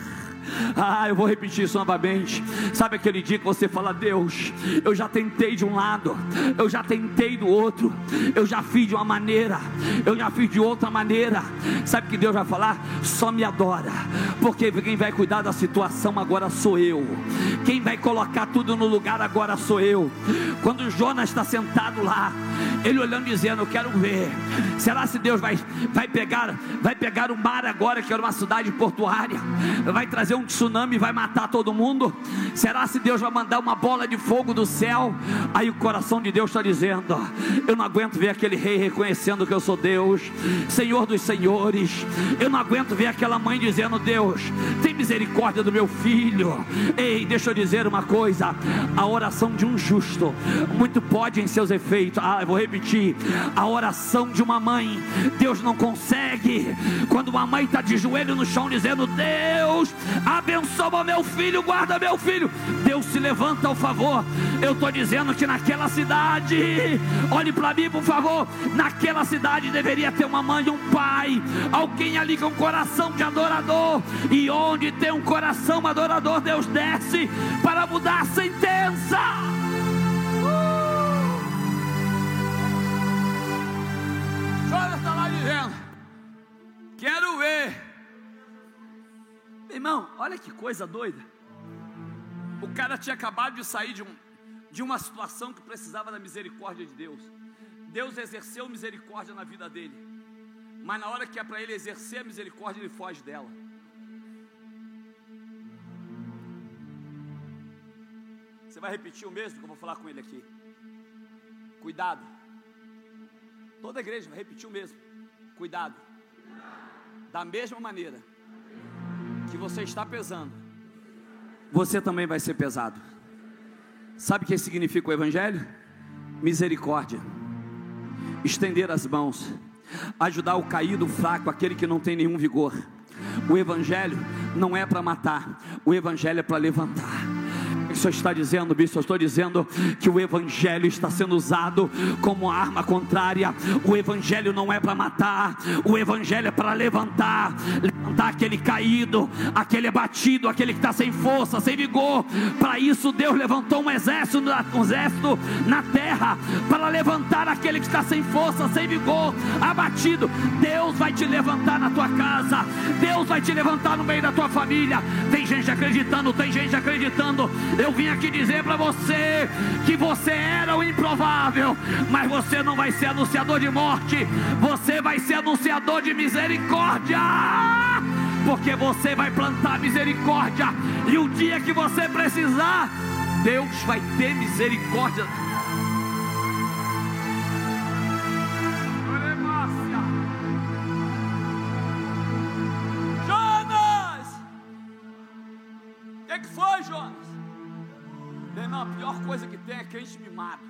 [0.75, 2.43] Ah, eu vou repetir isso novamente.
[2.73, 4.53] Sabe aquele dia que você fala, Deus,
[4.83, 6.17] eu já tentei de um lado,
[6.57, 7.93] eu já tentei do outro,
[8.35, 9.59] eu já fiz de uma maneira,
[10.05, 11.43] eu já fiz de outra maneira.
[11.85, 12.77] Sabe que Deus vai falar?
[13.01, 13.91] Só me adora,
[14.41, 17.05] porque quem vai cuidar da situação agora sou eu.
[17.65, 20.11] Quem vai colocar tudo no lugar agora sou eu.
[20.61, 22.31] Quando Jonas está sentado lá,
[22.83, 24.29] ele olhando dizendo, eu quero ver.
[24.77, 25.57] Será se Deus vai,
[25.91, 29.39] vai pegar, vai pegar o mar agora, que era uma cidade portuária,
[29.85, 32.13] vai trazer um tsunami e vai matar todo mundo?
[32.55, 35.13] Será se Deus vai mandar uma bola de fogo do céu?
[35.53, 37.15] Aí o coração de Deus está dizendo:
[37.67, 40.21] Eu não aguento ver aquele rei reconhecendo que eu sou Deus,
[40.69, 42.05] Senhor dos senhores.
[42.39, 44.41] Eu não aguento ver aquela mãe dizendo: Deus,
[44.81, 46.65] tem misericórdia do meu filho.
[46.97, 48.55] Ei, deixa eu dizer uma coisa:
[48.95, 50.33] a oração de um justo
[50.77, 52.23] muito pode em seus efeitos.
[52.23, 53.15] Ah, eu vou repetir:
[53.55, 55.01] a oração de uma mãe,
[55.37, 56.75] Deus não consegue.
[57.09, 59.93] Quando uma mãe está de joelho no chão dizendo: Deus,
[60.25, 62.49] abençoa meu filho, guarda meu filho.
[62.83, 64.23] Deus se levanta ao favor.
[64.61, 66.99] Eu estou dizendo que naquela cidade,
[67.31, 68.47] olhe para mim, por favor.
[68.75, 73.23] Naquela cidade deveria ter uma mãe e um pai, alguém ali com um coração de
[73.23, 74.01] adorador.
[74.31, 77.29] E onde tem um coração adorador, Deus desce
[77.61, 79.19] para mudar a sentença.
[80.43, 80.73] Uh!
[84.97, 85.73] Está lá dizendo:
[86.97, 87.92] Quero ver
[89.77, 91.21] Irmão, olha que coisa doida.
[92.65, 94.15] O cara tinha acabado de sair de, um,
[94.71, 97.21] de uma situação que precisava da misericórdia de Deus.
[97.97, 99.97] Deus exerceu misericórdia na vida dele.
[100.87, 103.49] Mas na hora que é para ele exercer a misericórdia, ele foge dela.
[108.67, 110.43] Você vai repetir o mesmo que eu vou falar com ele aqui.
[111.81, 112.23] Cuidado.
[113.81, 114.97] Toda igreja vai repetir o mesmo.
[115.57, 115.95] Cuidado.
[117.31, 118.32] Da mesma maneira
[119.53, 120.51] que você está pesando,
[121.71, 122.99] você também vai ser pesado.
[124.17, 125.63] Sabe o que significa o Evangelho?
[126.41, 127.19] Misericórdia,
[128.43, 129.53] estender as mãos,
[130.19, 132.73] ajudar o caído, o fraco, aquele que não tem nenhum vigor.
[133.47, 134.17] O Evangelho
[134.55, 137.42] não é para matar, o Evangelho é para levantar
[137.97, 138.97] o senhor está dizendo, bispo?
[138.97, 139.67] Eu estou dizendo
[139.99, 141.89] que o Evangelho está sendo usado
[142.21, 143.53] como arma contrária.
[143.83, 147.55] O Evangelho não é para matar, o Evangelho é para levantar
[148.13, 152.25] levantar aquele caído, aquele abatido, aquele que está sem força, sem vigor.
[152.59, 156.37] Para isso, Deus levantou um exército, um exército na terra
[156.69, 160.29] para levantar aquele que está sem força, sem vigor, abatido.
[160.59, 162.65] Deus vai te levantar na tua casa,
[162.99, 165.01] Deus vai te levantar no meio da tua família.
[165.31, 167.49] Tem gente acreditando, tem gente acreditando.
[167.83, 169.49] Eu vim aqui dizer para você
[169.85, 171.75] que você era o improvável,
[172.09, 174.25] mas você não vai ser anunciador de morte,
[174.61, 177.19] você vai ser anunciador de misericórdia.
[178.45, 180.67] Porque você vai plantar misericórdia,
[181.11, 182.89] e o dia que você precisar,
[183.43, 185.25] Deus vai ter misericórdia.
[193.27, 194.27] Jonas!
[196.21, 197.22] O que, foi, Jonas?
[198.55, 200.61] Irmão, a pior coisa que tem é crente mimado.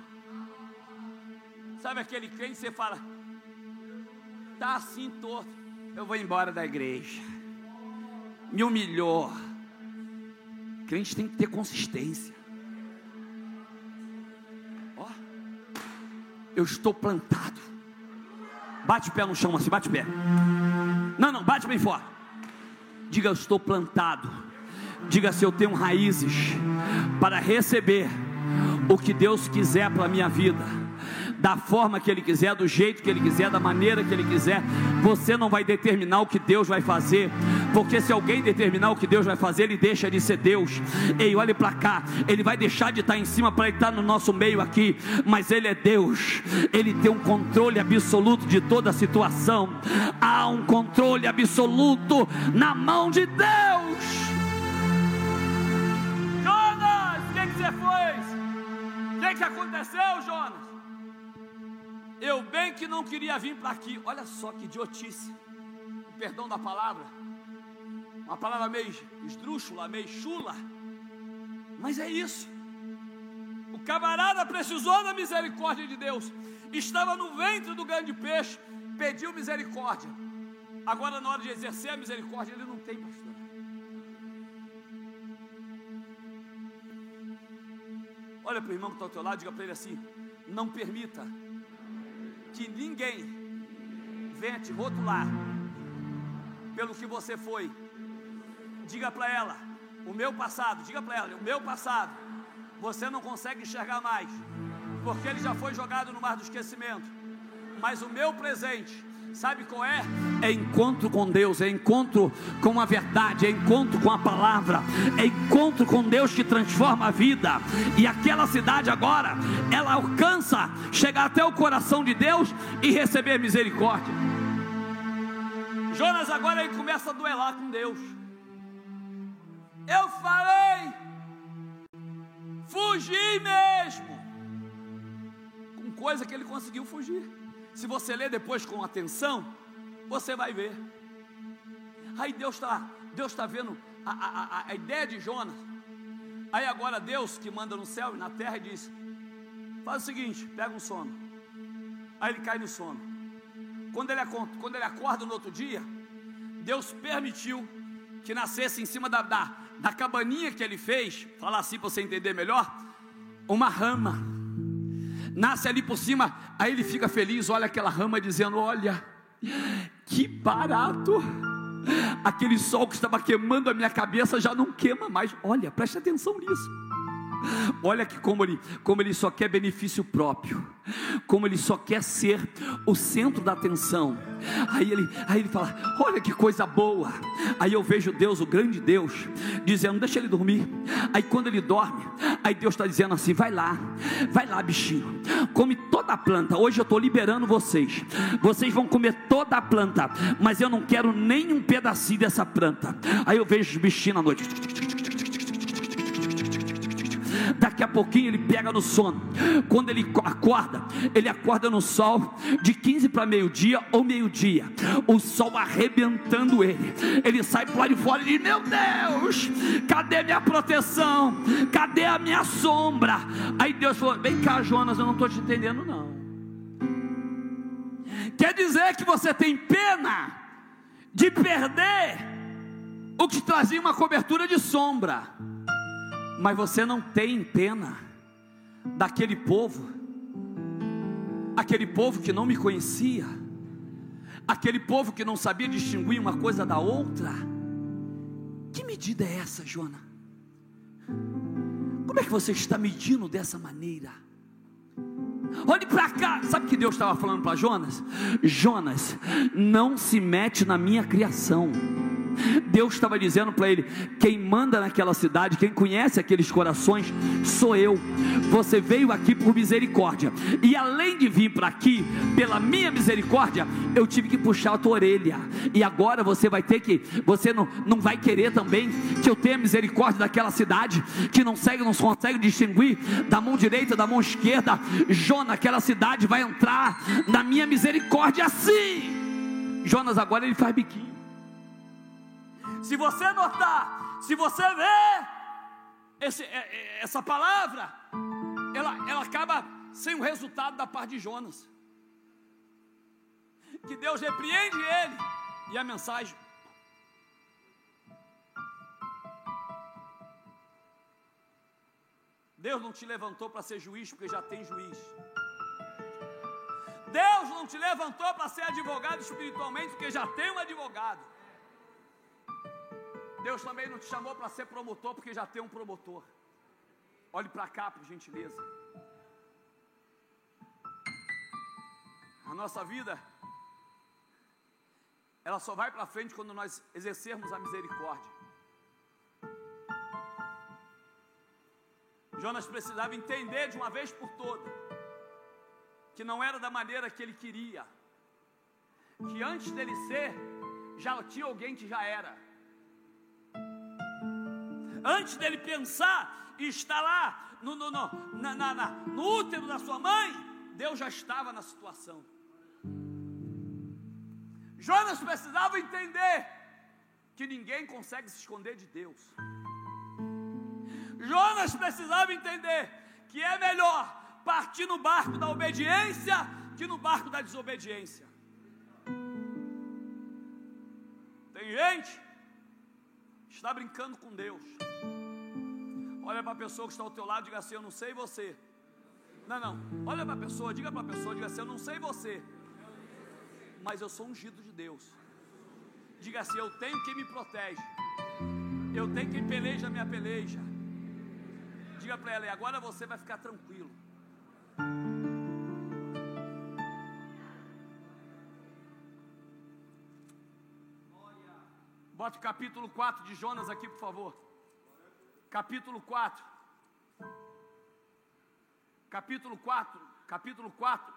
[1.80, 2.98] Sabe aquele crente que você fala,
[4.58, 5.50] tá assim torto,
[5.94, 7.20] eu vou embora da igreja.
[8.50, 9.30] Me humilhou.
[10.86, 12.34] Crente tem que ter consistência.
[14.96, 15.08] Ó,
[16.56, 17.60] eu estou plantado.
[18.86, 20.04] Bate o pé no chão assim, bate o pé.
[21.18, 22.06] Não, não, bate bem forte.
[23.10, 24.43] Diga, eu estou plantado.
[25.08, 26.54] Diga se eu tenho raízes
[27.20, 28.08] para receber
[28.88, 30.84] o que Deus quiser para a minha vida
[31.44, 34.62] da forma que Ele quiser, do jeito que Ele quiser, da maneira que Ele quiser.
[35.02, 37.30] Você não vai determinar o que Deus vai fazer,
[37.74, 40.80] porque se alguém determinar o que Deus vai fazer, Ele deixa de ser Deus.
[41.18, 44.32] Ei, olhe para cá, Ele vai deixar de estar em cima para estar no nosso
[44.32, 44.96] meio aqui,
[45.26, 46.42] mas Ele é Deus,
[46.72, 49.68] Ele tem um controle absoluto de toda a situação.
[50.18, 54.23] Há um controle absoluto na mão de Deus.
[57.70, 59.16] Você?
[59.16, 60.64] O que, que aconteceu, Jonas?
[62.20, 64.00] Eu bem que não queria vir para aqui.
[64.04, 65.34] Olha só que idiotice.
[66.18, 67.04] Perdão da palavra.
[68.26, 68.94] Uma palavra meio
[69.24, 70.54] esdrúxula, meio chula.
[71.78, 72.48] Mas é isso.
[73.72, 76.32] O camarada precisou da misericórdia de Deus.
[76.72, 78.58] Estava no ventre do grande peixe,
[78.96, 80.10] pediu misericórdia.
[80.86, 83.23] Agora, na hora de exercer a misericórdia, ele não tem, pastor.
[88.44, 89.98] Olha para o irmão que está ao teu lado, diga para ele assim:
[90.46, 91.26] não permita
[92.52, 93.18] que ninguém
[94.42, 95.26] venha te rotular
[96.76, 97.70] pelo que você foi.
[98.86, 99.56] Diga para ela,
[100.06, 102.12] o meu passado, diga para ela, o meu passado,
[102.80, 104.28] você não consegue enxergar mais,
[105.02, 107.10] porque ele já foi jogado no mar do esquecimento.
[107.80, 108.94] Mas o meu presente,
[109.34, 110.00] Sabe qual é?
[110.40, 112.32] É encontro com Deus, é encontro
[112.62, 114.80] com a verdade, é encontro com a palavra,
[115.18, 117.60] é encontro com Deus que transforma a vida.
[117.98, 119.34] E aquela cidade agora,
[119.72, 124.14] ela alcança chegar até o coração de Deus e receber misericórdia.
[125.94, 127.98] Jonas agora ele começa a duelar com Deus.
[129.88, 130.92] Eu falei,
[132.68, 134.16] fugi mesmo,
[135.74, 137.43] com coisa que ele conseguiu fugir.
[137.74, 139.44] Se você ler depois com atenção,
[140.08, 140.72] você vai ver.
[142.18, 145.54] Aí Deus está Deus tá vendo a, a, a, ideia de Jonas.
[146.52, 148.90] Aí agora Deus que manda no céu e na terra diz:
[149.84, 151.12] faz o seguinte, pega um sono.
[152.20, 153.00] Aí ele cai no sono.
[153.92, 154.20] Quando ele,
[154.60, 155.82] quando ele acorda no outro dia,
[156.62, 157.68] Deus permitiu
[158.24, 162.02] que nascesse em cima da, da, da cabaninha que ele fez, falar assim para você
[162.02, 162.74] entender melhor,
[163.46, 164.33] uma rama
[165.34, 169.04] nasce ali por cima, aí ele fica feliz, olha aquela rama dizendo: Olha,
[170.06, 171.22] que barato.
[172.24, 175.36] Aquele sol que estava queimando a minha cabeça já não queima mais.
[175.42, 176.70] Olha, preste atenção nisso.
[177.82, 180.66] Olha que como ele, como ele só quer benefício próprio,
[181.26, 182.40] como ele só quer ser
[182.86, 184.18] o centro da atenção.
[184.68, 187.12] Aí ele, aí ele fala: Olha que coisa boa.
[187.58, 189.12] Aí eu vejo Deus, o grande Deus,
[189.64, 190.66] dizendo: Deixa ele dormir.
[191.12, 192.04] Aí quando ele dorme,
[192.42, 193.78] aí Deus está dizendo assim: Vai lá,
[194.30, 195.20] vai lá, bichinho,
[195.52, 196.56] come toda a planta.
[196.56, 198.04] Hoje eu estou liberando vocês.
[198.42, 202.96] Vocês vão comer toda a planta, mas eu não quero nem um pedacinho dessa planta.
[203.26, 204.83] Aí eu vejo os bichinhos à noite
[207.58, 209.20] daqui a pouquinho ele pega no sono.
[209.68, 210.82] Quando ele acorda,
[211.14, 214.66] ele acorda no sol de 15 para meio-dia ou meio-dia,
[215.06, 216.94] o sol arrebentando ele.
[217.24, 219.50] Ele sai para lá de fora e diz: Meu Deus,
[219.88, 221.34] cadê minha proteção?
[221.72, 223.18] Cadê a minha sombra?
[223.58, 226.14] Aí Deus falou: Vem cá, Jonas, eu não estou te entendendo, não.
[228.36, 230.32] Quer dizer que você tem pena
[231.12, 232.34] de perder
[233.18, 235.28] o que trazia uma cobertura de sombra,
[236.44, 237.96] mas você não tem pena
[238.98, 239.88] daquele povo,
[241.56, 243.24] aquele povo que não me conhecia,
[244.46, 247.32] aquele povo que não sabia distinguir uma coisa da outra.
[248.74, 249.98] Que medida é essa, Jona?
[252.06, 254.10] Como é que você está medindo dessa maneira?
[255.66, 258.04] Olhe para cá, sabe o que Deus estava falando para Jonas?
[258.42, 259.16] Jonas,
[259.54, 261.72] não se mete na minha criação.
[262.66, 263.84] Deus estava dizendo para ele:
[264.18, 267.12] quem manda naquela cidade, quem conhece aqueles corações,
[267.44, 267.98] sou eu.
[268.50, 270.32] Você veio aqui por misericórdia,
[270.62, 272.04] e além de vir para aqui,
[272.36, 275.38] pela minha misericórdia, eu tive que puxar a tua orelha,
[275.72, 278.90] e agora você vai ter que, você não, não vai querer também
[279.22, 283.96] que eu tenha misericórdia daquela cidade, que não segue, não consegue distinguir da mão direita,
[283.96, 284.78] da mão esquerda.
[285.08, 289.82] Jonas, aquela cidade vai entrar na minha misericórdia assim.
[289.84, 291.13] Jonas agora ele faz biquinho.
[292.88, 293.82] Se você notar,
[294.26, 295.12] se você ver
[296.20, 297.84] esse, é, é, essa palavra,
[298.78, 299.56] ela, ela acaba
[300.02, 301.58] sem o resultado da parte de Jonas.
[303.86, 305.16] Que Deus repreende ele
[305.72, 306.36] e a mensagem.
[312.66, 314.98] Deus não te levantou para ser juiz porque já tem juiz.
[317.20, 321.22] Deus não te levantou para ser advogado espiritualmente porque já tem um advogado.
[323.46, 326.22] Deus também não te chamou para ser promotor, porque já tem um promotor.
[327.38, 328.60] Olhe para cá, por gentileza.
[332.50, 333.14] A nossa vida,
[335.48, 338.32] ela só vai para frente quando nós exercermos a misericórdia.
[342.44, 344.70] Jonas precisava entender de uma vez por toda
[346.16, 347.84] que não era da maneira que ele queria,
[349.30, 350.32] que antes dele ser,
[351.04, 352.32] já tinha alguém que já era
[355.04, 358.04] antes dele pensar e estar lá no, no, no,
[358.42, 358.86] na, na, na,
[359.16, 360.32] no útero da sua mãe,
[360.74, 362.24] Deus já estava na situação.
[364.78, 366.46] Jonas precisava entender
[367.36, 369.20] que ninguém consegue se esconder de Deus.
[371.18, 372.82] Jonas precisava entender
[373.28, 374.02] que é melhor
[374.44, 376.36] partir no barco da obediência
[376.76, 378.26] que no barco da desobediência.
[381.54, 382.20] Tem gente
[383.64, 384.62] está brincando com Deus.
[386.30, 388.12] Olha para a pessoa que está ao teu lado e diga assim: Eu não sei
[388.12, 388.46] você.
[389.50, 389.74] Não, não.
[390.10, 392.34] Olha para a pessoa, diga para a pessoa, diga assim: Eu não sei você,
[393.86, 395.10] mas eu sou ungido de Deus.
[396.20, 397.82] Diga assim: Eu tenho quem me protege.
[399.00, 400.60] Eu tenho quem peleja a minha peleja.
[402.02, 403.90] Diga para ela: E agora você vai ficar tranquilo.
[412.24, 414.34] Bota o capítulo 4 de Jonas aqui, por favor.
[415.50, 416.42] Capítulo 4.
[419.10, 421.14] Capítulo 4, capítulo 4.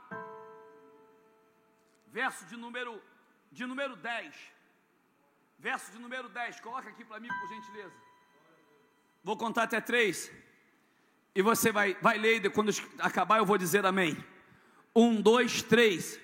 [2.07, 3.01] Verso de número
[3.53, 4.35] de número 10.
[5.57, 6.59] Verso de número 10.
[6.59, 7.95] Coloca aqui para mim, por gentileza.
[9.23, 10.29] Vou contar até três.
[11.33, 14.21] E você vai, vai ler e quando acabar eu vou dizer amém.
[14.93, 16.19] Um, dois, três.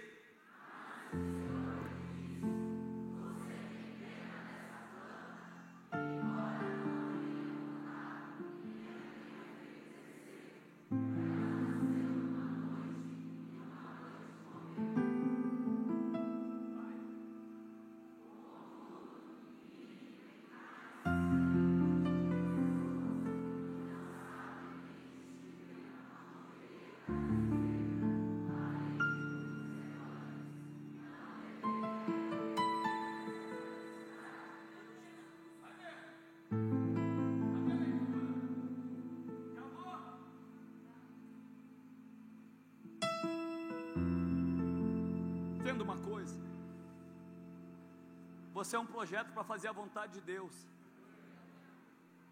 [48.63, 50.55] Você é um projeto para fazer a vontade de Deus.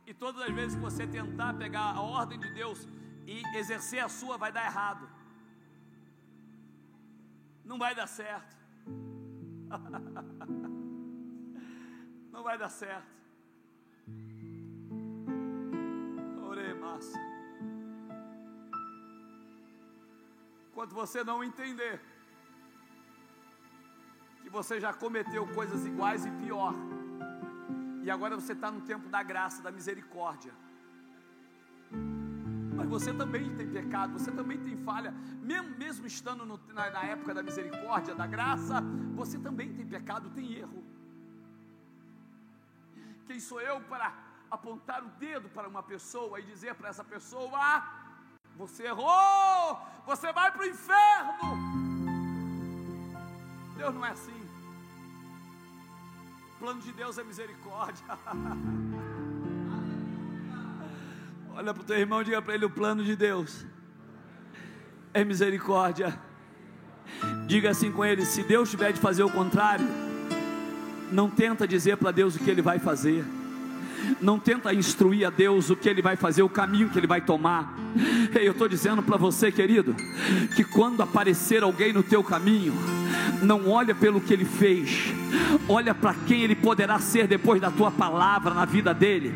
[0.08, 2.88] E todas as vezes que você tentar pegar a ordem de Deus
[3.28, 5.10] e exercer a sua, vai dar errado.
[7.66, 8.56] Não vai dar certo.
[12.32, 13.12] Não vai dar certo.
[16.50, 17.20] Orei, massa.
[20.70, 22.02] Enquanto você não entender
[24.52, 26.74] você já cometeu coisas iguais e pior,
[28.04, 30.54] e agora você está no tempo da graça, da misericórdia.
[32.76, 37.04] Mas você também tem pecado, você também tem falha, mesmo, mesmo estando no, na, na
[37.06, 38.82] época da misericórdia, da graça,
[39.16, 40.84] você também tem pecado, tem erro.
[43.28, 44.14] Quem sou eu para
[44.50, 47.80] apontar o dedo para uma pessoa e dizer para essa pessoa: ah,
[48.58, 51.82] você errou, você vai para o inferno?
[53.78, 54.41] Deus não é assim.
[56.62, 58.06] Plano de Deus é misericórdia.
[61.56, 63.66] Olha para o teu irmão diga para ele: o plano de Deus
[65.12, 66.16] é misericórdia.
[67.48, 69.88] Diga assim com ele: se Deus tiver de fazer o contrário,
[71.12, 73.26] não tenta dizer para Deus o que ele vai fazer.
[74.22, 77.22] Não tenta instruir a Deus o que ele vai fazer, o caminho que ele vai
[77.22, 77.74] tomar.
[78.40, 79.96] Eu estou dizendo para você, querido,
[80.56, 82.76] que quando aparecer alguém no teu caminho,
[83.42, 85.12] não olha pelo que ele fez,
[85.68, 89.34] olha para quem ele poderá ser depois da tua palavra na vida dele.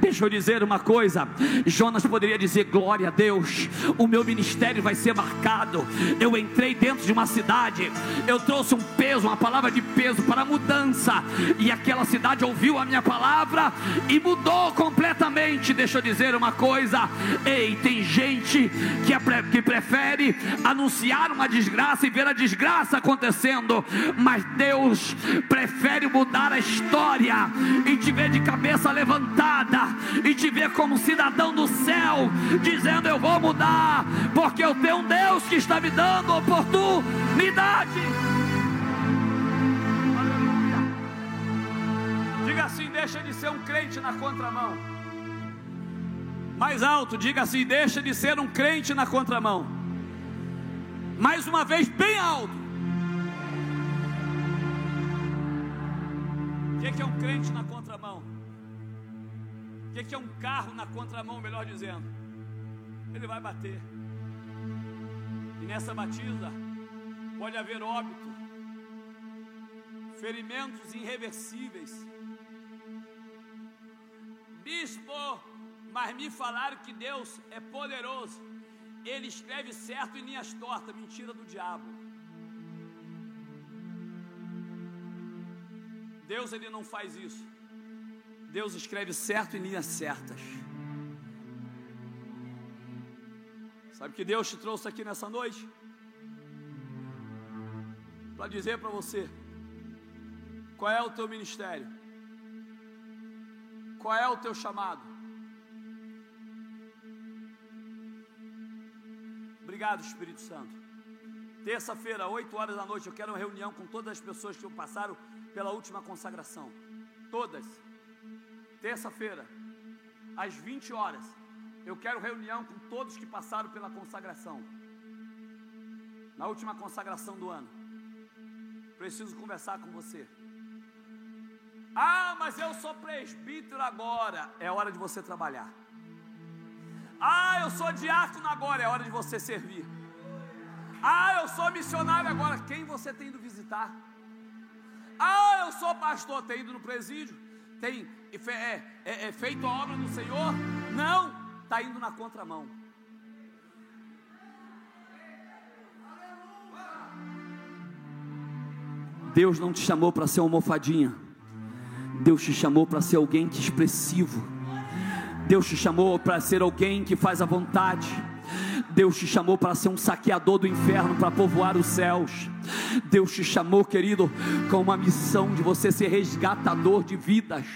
[0.00, 1.28] Deixa eu dizer uma coisa:
[1.66, 5.86] Jonas poderia dizer, glória a Deus, o meu ministério vai ser marcado.
[6.20, 7.90] Eu entrei dentro de uma cidade,
[8.26, 11.22] eu trouxe um peso, uma palavra de peso para mudança,
[11.58, 13.72] e aquela cidade ouviu a minha palavra
[14.08, 15.72] e mudou completamente.
[15.72, 17.08] Deixa eu dizer uma coisa:
[17.44, 18.70] ei, tem gente
[19.06, 23.84] que, é, que prefere anunciar uma desgraça e ver a desgraça acontecendo,
[24.16, 25.14] mas Deus
[25.54, 27.48] prefere mudar a história
[27.86, 29.82] e te ver de cabeça levantada
[30.24, 32.28] e te ver como cidadão do céu,
[32.60, 38.00] dizendo: Eu vou mudar, porque eu tenho um Deus que está me dando oportunidade.
[42.44, 44.76] Diga assim: deixa de ser um crente na contramão.
[46.58, 49.64] Mais alto, diga assim: deixa de ser um crente na contramão.
[51.16, 52.63] Mais uma vez, bem alto.
[56.94, 58.22] Que é um crente na contramão?
[59.90, 62.06] O que é um carro na contramão, melhor dizendo?
[63.14, 63.80] Ele vai bater.
[65.60, 66.52] E nessa batida
[67.38, 68.28] pode haver óbito,
[70.20, 71.92] ferimentos irreversíveis.
[74.62, 75.40] Bispo,
[75.92, 78.40] mas me falaram que Deus é poderoso.
[79.04, 82.03] Ele escreve certo em linhas tortas, mentira do diabo.
[86.26, 87.44] Deus ele não faz isso.
[88.58, 90.40] Deus escreve certo em linhas certas.
[93.98, 95.68] Sabe que Deus te trouxe aqui nessa noite?
[98.36, 99.28] Para dizer para você
[100.76, 101.86] qual é o teu ministério,
[104.02, 105.02] qual é o teu chamado.
[109.62, 110.76] Obrigado, Espírito Santo.
[111.64, 115.16] Terça-feira, 8 horas da noite, eu quero uma reunião com todas as pessoas que passaram
[115.56, 116.66] pela última consagração.
[117.30, 117.66] Todas.
[118.86, 119.44] Terça-feira,
[120.36, 121.24] às 20 horas,
[121.90, 124.58] eu quero reunião com todos que passaram pela consagração.
[126.40, 127.68] Na última consagração do ano.
[128.98, 130.22] Preciso conversar com você.
[131.94, 134.42] Ah, mas eu sou presbítero agora.
[134.58, 135.68] É hora de você trabalhar.
[137.20, 138.82] Ah, eu sou diácono agora.
[138.82, 139.84] É hora de você servir.
[141.02, 142.58] Ah, eu sou missionário agora.
[142.70, 143.88] Quem você tem ido visitar?
[145.18, 146.42] Ah, eu sou pastor.
[146.42, 147.36] Tem ido no presídio?
[147.80, 148.06] Tem
[148.48, 150.52] é, é, é feito a obra do Senhor?
[150.92, 152.66] Não, está indo na contramão.
[159.34, 161.14] Deus não te chamou para ser uma almofadinha.
[162.20, 164.46] Deus te chamou para ser alguém que é expressivo.
[165.46, 168.08] Deus te chamou para ser alguém que faz a vontade.
[168.94, 172.30] Deus te chamou para ser um saqueador do inferno, para povoar os céus.
[173.10, 174.30] Deus te chamou, querido,
[174.70, 177.66] com uma missão de você ser resgatador de vidas.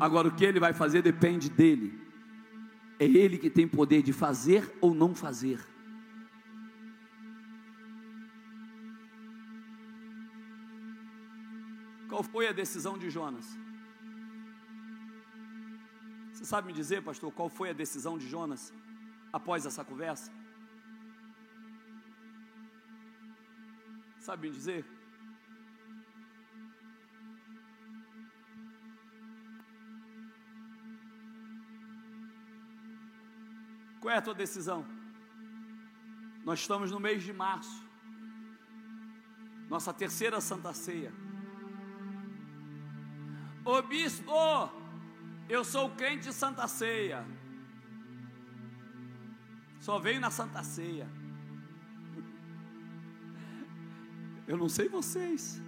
[0.00, 2.00] Agora, o que ele vai fazer depende dele.
[2.98, 5.60] É ele que tem poder de fazer ou não fazer.
[12.08, 13.46] Qual foi a decisão de Jonas?
[16.32, 18.72] Você sabe me dizer, pastor, qual foi a decisão de Jonas
[19.32, 20.32] após essa conversa?
[24.18, 24.84] Sabe me dizer?
[34.00, 34.84] Qual é a tua decisão?
[36.44, 37.86] Nós estamos no mês de março,
[39.68, 41.12] nossa terceira Santa Ceia.
[43.64, 44.32] Ô bispo,
[45.48, 47.26] eu sou crente de Santa Ceia.
[49.90, 51.08] Só veio na Santa Ceia.
[54.46, 55.60] Eu não sei vocês.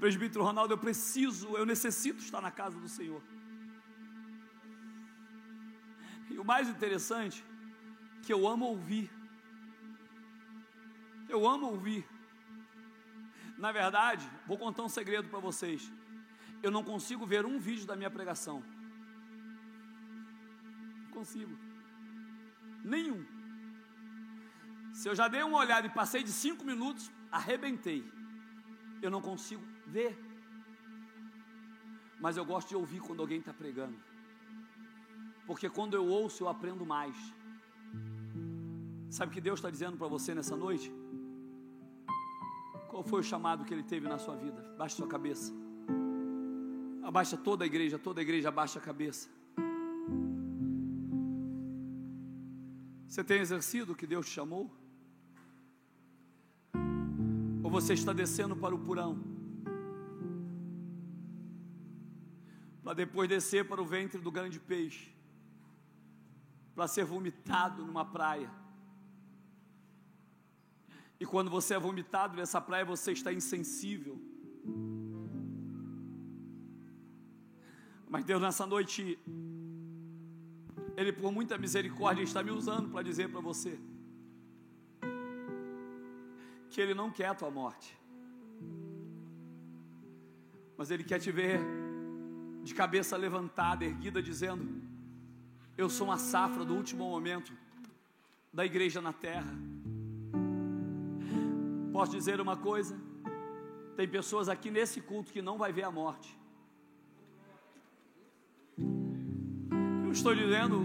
[0.00, 3.20] Presbítero Ronaldo, eu preciso, eu necessito estar na casa do Senhor.
[6.30, 7.44] E o mais interessante,
[8.22, 9.10] que eu amo ouvir.
[11.28, 12.08] Eu amo ouvir.
[13.58, 15.92] Na verdade, vou contar um segredo para vocês.
[16.62, 18.64] Eu não consigo ver um vídeo da minha pregação.
[21.04, 21.67] Não consigo.
[22.94, 23.20] Nenhum.
[24.98, 28.00] Se eu já dei uma olhada e passei de cinco minutos, arrebentei.
[29.04, 30.12] Eu não consigo ver.
[32.24, 33.96] Mas eu gosto de ouvir quando alguém está pregando.
[35.46, 37.16] Porque quando eu ouço, eu aprendo mais.
[39.16, 40.92] Sabe o que Deus está dizendo para você nessa noite?
[42.90, 44.60] Qual foi o chamado que Ele teve na sua vida?
[44.76, 45.52] Baixe sua cabeça.
[47.02, 49.30] Abaixa toda a igreja, toda a igreja abaixa a cabeça.
[53.18, 54.70] Você tem exercido o que Deus te chamou?
[57.64, 59.18] Ou você está descendo para o purão?
[62.84, 65.12] Para depois descer para o ventre do grande peixe?
[66.76, 68.48] Para ser vomitado numa praia?
[71.18, 74.16] E quando você é vomitado nessa praia, você está insensível.
[78.08, 79.18] Mas Deus, nessa noite,
[80.98, 83.78] Ele, por muita misericórdia, está me usando para dizer para você
[86.70, 87.96] que Ele não quer a tua morte,
[90.76, 91.60] mas Ele quer te ver
[92.64, 94.64] de cabeça levantada, erguida, dizendo:
[95.76, 97.52] Eu sou uma safra do último momento
[98.52, 99.54] da igreja na terra.
[101.92, 102.98] Posso dizer uma coisa?
[103.96, 106.37] Tem pessoas aqui nesse culto que não vai ver a morte.
[110.18, 110.76] Estou dizendo,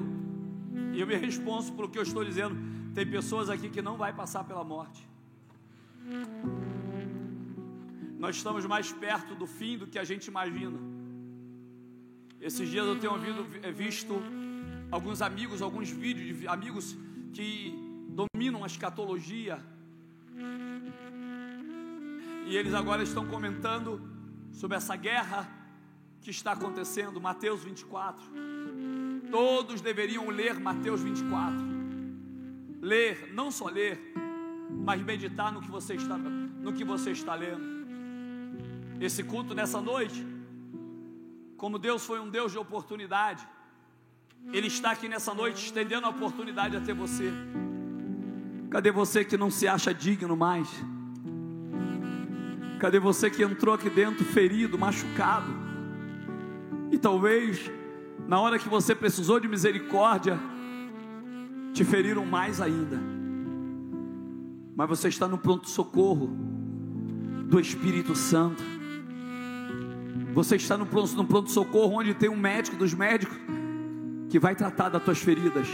[0.94, 2.56] e eu me respondo pelo que eu estou dizendo.
[2.94, 5.08] Tem pessoas aqui que não vai passar pela morte.
[8.20, 10.80] Nós estamos mais perto do fim do que a gente imagina.
[12.40, 14.22] Esses dias eu tenho ouvido, eh, visto
[14.92, 16.96] alguns amigos, alguns vídeos de amigos
[17.34, 17.50] que
[18.10, 19.60] dominam a escatologia.
[22.46, 24.00] E eles agora estão comentando
[24.52, 25.50] sobre essa guerra
[26.22, 28.24] que está acontecendo, Mateus 24.
[29.34, 31.58] Todos deveriam ler Mateus 24.
[32.80, 34.14] Ler, não só ler,
[34.70, 37.66] mas meditar no que você está, no que você está lendo.
[39.02, 40.24] Esse culto nessa noite,
[41.58, 43.48] como Deus foi um Deus de oportunidade,
[44.52, 47.34] Ele está aqui nessa noite estendendo a oportunidade até você.
[48.70, 50.70] Cadê você que não se acha digno mais?
[52.80, 55.52] Cadê você que entrou aqui dentro ferido, machucado?
[56.92, 57.72] E talvez,
[58.28, 60.40] na hora que você precisou de misericórdia,
[61.74, 63.00] te feriram mais ainda.
[64.76, 66.28] Mas você está no pronto-socorro
[67.48, 68.64] do Espírito Santo.
[70.34, 73.38] Você está no pronto-socorro onde tem um médico dos médicos
[74.30, 75.68] que vai tratar das tuas feridas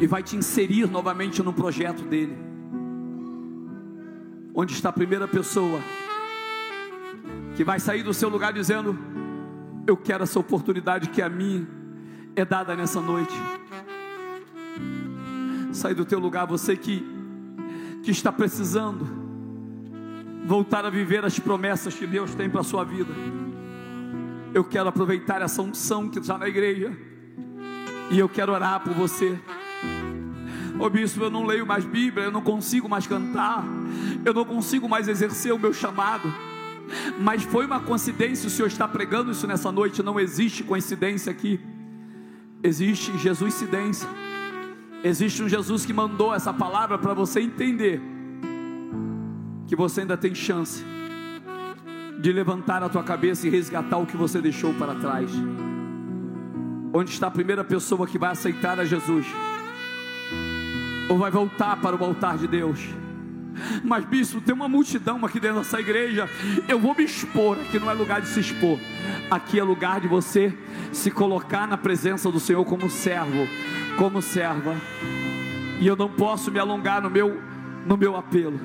[0.00, 2.36] e vai te inserir novamente no projeto dele.
[4.54, 5.80] Onde está a primeira pessoa
[7.56, 8.98] que vai sair do seu lugar dizendo:
[9.86, 11.66] Eu quero essa oportunidade que a mim
[12.34, 13.34] é dada nessa noite.
[15.72, 17.04] Sai do teu lugar, você que,
[18.02, 19.06] que está precisando
[20.46, 23.12] voltar a viver as promessas que Deus tem para a sua vida.
[24.54, 26.96] Eu quero aproveitar essa unção que está na igreja
[28.10, 29.38] e eu quero orar por você.
[30.78, 33.64] Ô bispo, eu não leio mais Bíblia, eu não consigo mais cantar,
[34.24, 36.32] eu não consigo mais exercer o meu chamado.
[37.18, 41.60] Mas foi uma coincidência, o Senhor está pregando isso nessa noite, não existe coincidência aqui.
[42.62, 44.08] Existe Jesuscidência.
[45.02, 48.00] Existe um Jesus que mandou essa palavra para você entender
[49.66, 50.84] que você ainda tem chance
[52.20, 55.30] de levantar a tua cabeça e resgatar o que você deixou para trás.
[56.92, 59.26] Onde está a primeira pessoa que vai aceitar a Jesus?
[61.08, 62.88] ou vai voltar para o altar de Deus.
[63.82, 66.28] Mas, bispo, tem uma multidão aqui dentro dessa igreja.
[66.68, 67.58] Eu vou me expor.
[67.60, 68.78] Aqui não é lugar de se expor.
[69.30, 70.52] Aqui é lugar de você
[70.92, 73.48] se colocar na presença do Senhor como servo,
[73.96, 74.76] como serva.
[75.80, 77.40] E eu não posso me alongar no meu,
[77.86, 78.60] no meu apelo.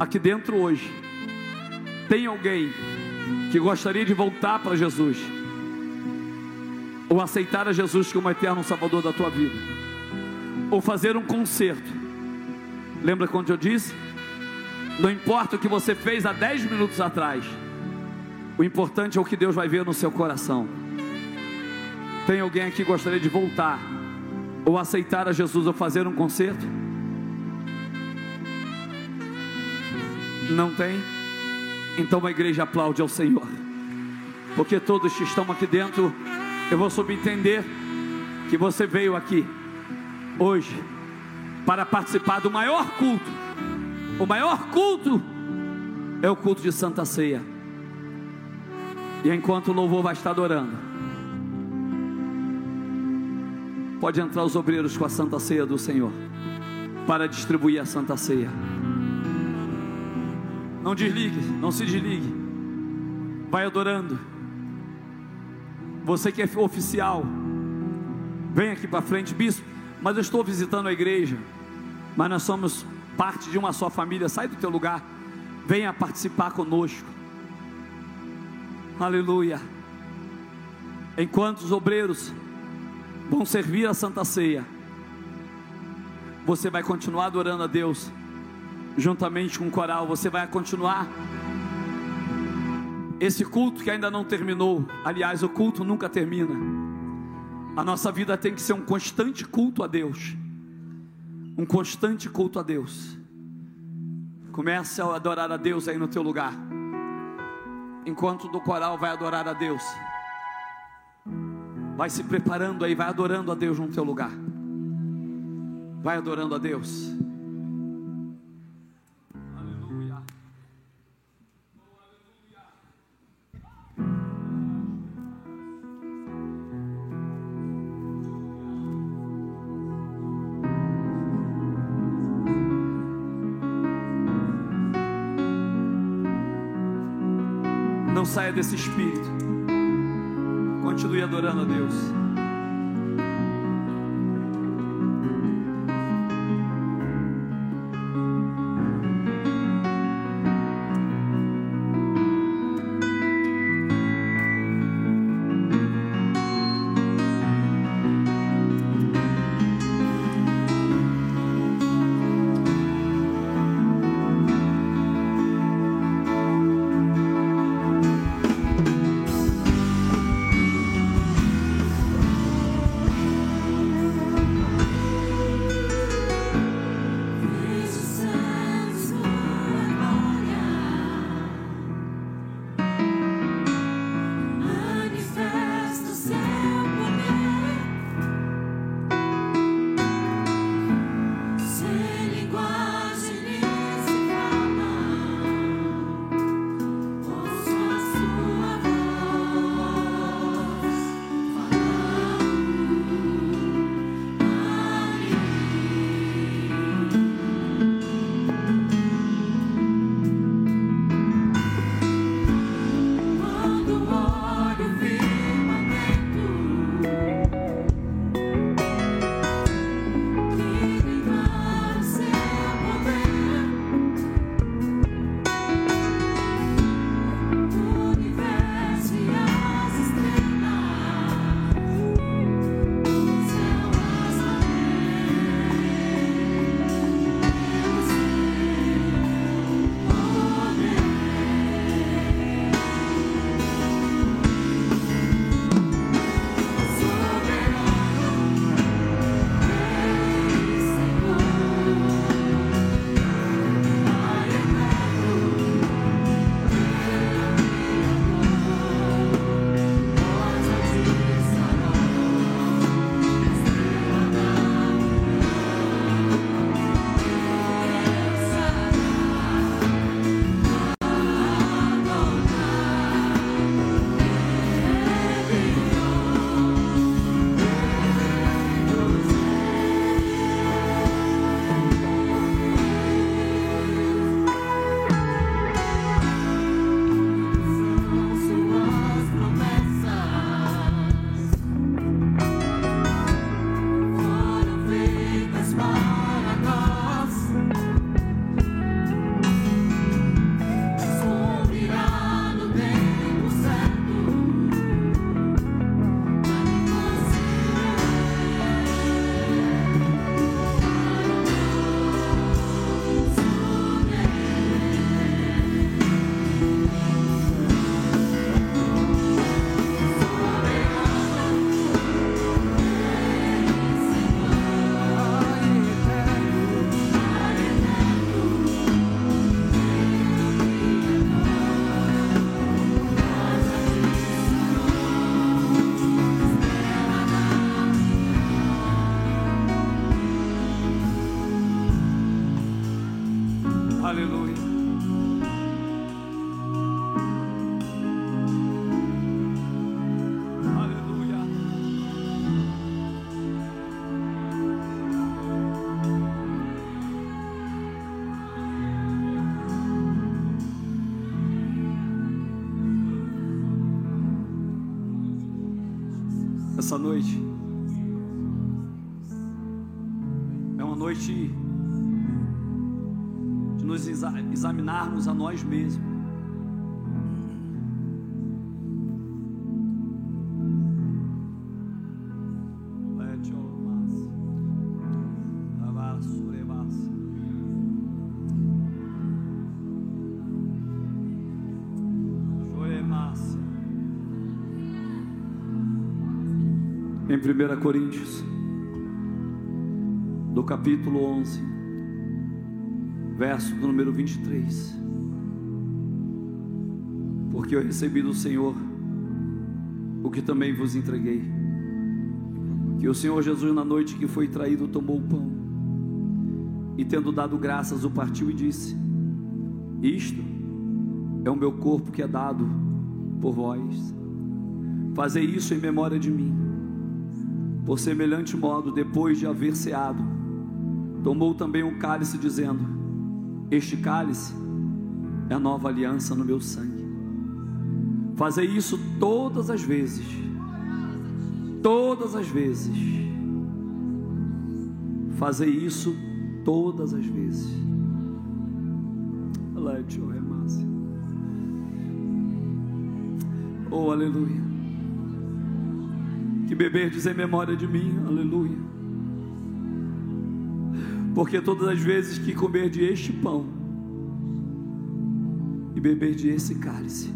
[0.00, 0.92] Aqui dentro hoje,
[2.08, 2.72] tem alguém
[3.50, 5.18] que gostaria de voltar para Jesus,
[7.08, 9.78] ou aceitar a Jesus como eterno Salvador da tua vida
[10.70, 11.97] ou fazer um concerto.
[13.02, 13.94] Lembra quando eu disse?
[14.98, 17.44] Não importa o que você fez há 10 minutos atrás,
[18.56, 20.68] o importante é o que Deus vai ver no seu coração.
[22.26, 23.78] Tem alguém aqui que gostaria de voltar
[24.64, 26.66] ou aceitar a Jesus ou fazer um concerto?
[30.50, 31.00] Não tem?
[31.96, 33.46] Então a igreja aplaude ao Senhor,
[34.56, 36.12] porque todos que estão aqui dentro,
[36.70, 37.64] eu vou subentender
[38.50, 39.46] que você veio aqui
[40.38, 40.74] hoje
[41.68, 43.30] para participar do maior culto.
[44.18, 45.20] O maior culto
[46.22, 47.42] é o culto de Santa Ceia.
[49.22, 50.72] E enquanto o louvor vai estar adorando,
[54.00, 56.10] pode entrar os obreiros com a Santa Ceia do Senhor
[57.06, 58.48] para distribuir a Santa Ceia.
[60.82, 62.34] Não desligue, não se desligue.
[63.50, 64.18] Vai adorando.
[66.02, 67.26] Você que é oficial,
[68.54, 69.66] vem aqui para frente, bispo.
[70.00, 71.36] Mas eu estou visitando a igreja.
[72.18, 72.84] Mas nós somos
[73.16, 74.28] parte de uma só família.
[74.28, 75.00] Sai do teu lugar.
[75.64, 77.06] Venha participar conosco.
[78.98, 79.60] Aleluia.
[81.16, 82.32] Enquanto os obreiros
[83.30, 84.66] vão servir a Santa Ceia,
[86.44, 88.10] você vai continuar adorando a Deus
[88.96, 91.06] juntamente com o coral, você vai continuar
[93.20, 94.84] esse culto que ainda não terminou.
[95.04, 96.56] Aliás, o culto nunca termina.
[97.76, 100.36] A nossa vida tem que ser um constante culto a Deus.
[101.58, 103.18] Um constante culto a Deus.
[104.52, 106.54] Comece a adorar a Deus aí no teu lugar.
[108.06, 109.82] Enquanto do coral vai adorar a Deus.
[111.96, 114.30] Vai se preparando aí, vai adorando a Deus no teu lugar.
[116.00, 117.17] Vai adorando a Deus.
[138.28, 139.28] Saia desse espírito.
[140.82, 142.17] Continue adorando a Deus.
[366.98, 367.40] Noite
[370.78, 371.50] é uma noite
[373.76, 376.07] de nos examinarmos a nós mesmos.
[397.28, 398.42] Em 1 Coríntios,
[400.54, 401.60] do capítulo 11,
[403.36, 404.98] verso número 23.
[407.50, 408.74] Porque eu recebi do Senhor
[410.22, 411.42] o que também vos entreguei.
[412.98, 415.50] Que o Senhor Jesus, na noite que foi traído, tomou o pão
[416.96, 418.96] e, tendo dado graças, o partiu e disse:
[420.02, 420.42] Isto
[421.44, 422.66] é o meu corpo que é dado
[423.38, 424.14] por vós.
[425.14, 426.57] Fazei isso em memória de mim.
[427.88, 430.22] Por semelhante modo, depois de haver ceado,
[431.24, 432.86] tomou também um cálice, dizendo:
[433.70, 434.52] Este cálice
[435.48, 437.08] é a nova aliança no meu sangue.
[438.36, 440.26] Fazei isso todas as vezes,
[441.82, 442.94] todas as vezes.
[445.38, 446.14] Fazei isso
[446.66, 447.72] todas as vezes.
[453.90, 454.67] Oh, aleluia que
[456.78, 458.78] beberdes em memória de mim, aleluia.
[461.34, 463.66] Porque todas as vezes que comer de este pão
[465.96, 467.30] e beber de esse cálice,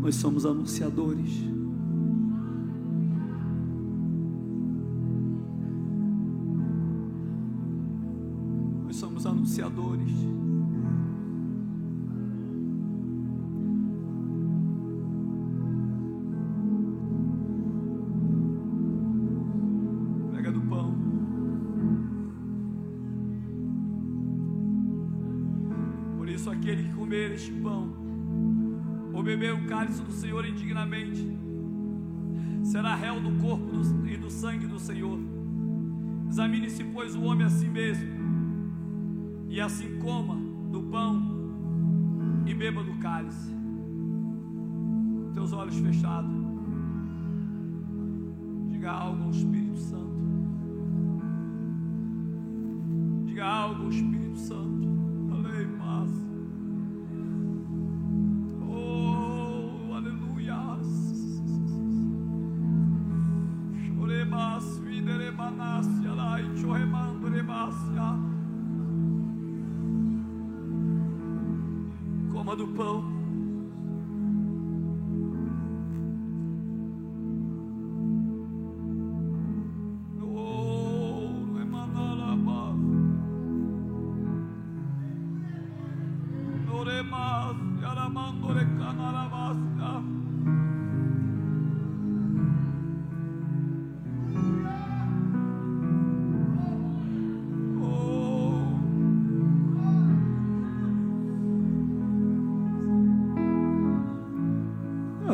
[0.00, 1.44] nós somos anunciadores.
[8.84, 10.27] Nós somos anunciadores.
[27.16, 27.92] Este pão,
[29.12, 31.38] ou beber o cálice do Senhor indignamente,
[32.62, 33.70] será réu do corpo
[34.06, 35.18] e do sangue do Senhor.
[36.28, 38.06] Examine-se, pois, o homem a si mesmo,
[39.48, 40.36] e assim coma
[40.70, 41.22] do pão
[42.46, 43.50] e beba do cálice.
[45.32, 46.30] Teus olhos fechados,
[48.70, 50.18] diga algo ao Espírito Santo.
[53.24, 54.88] Diga algo ao Espírito Santo.
[55.28, 56.27] do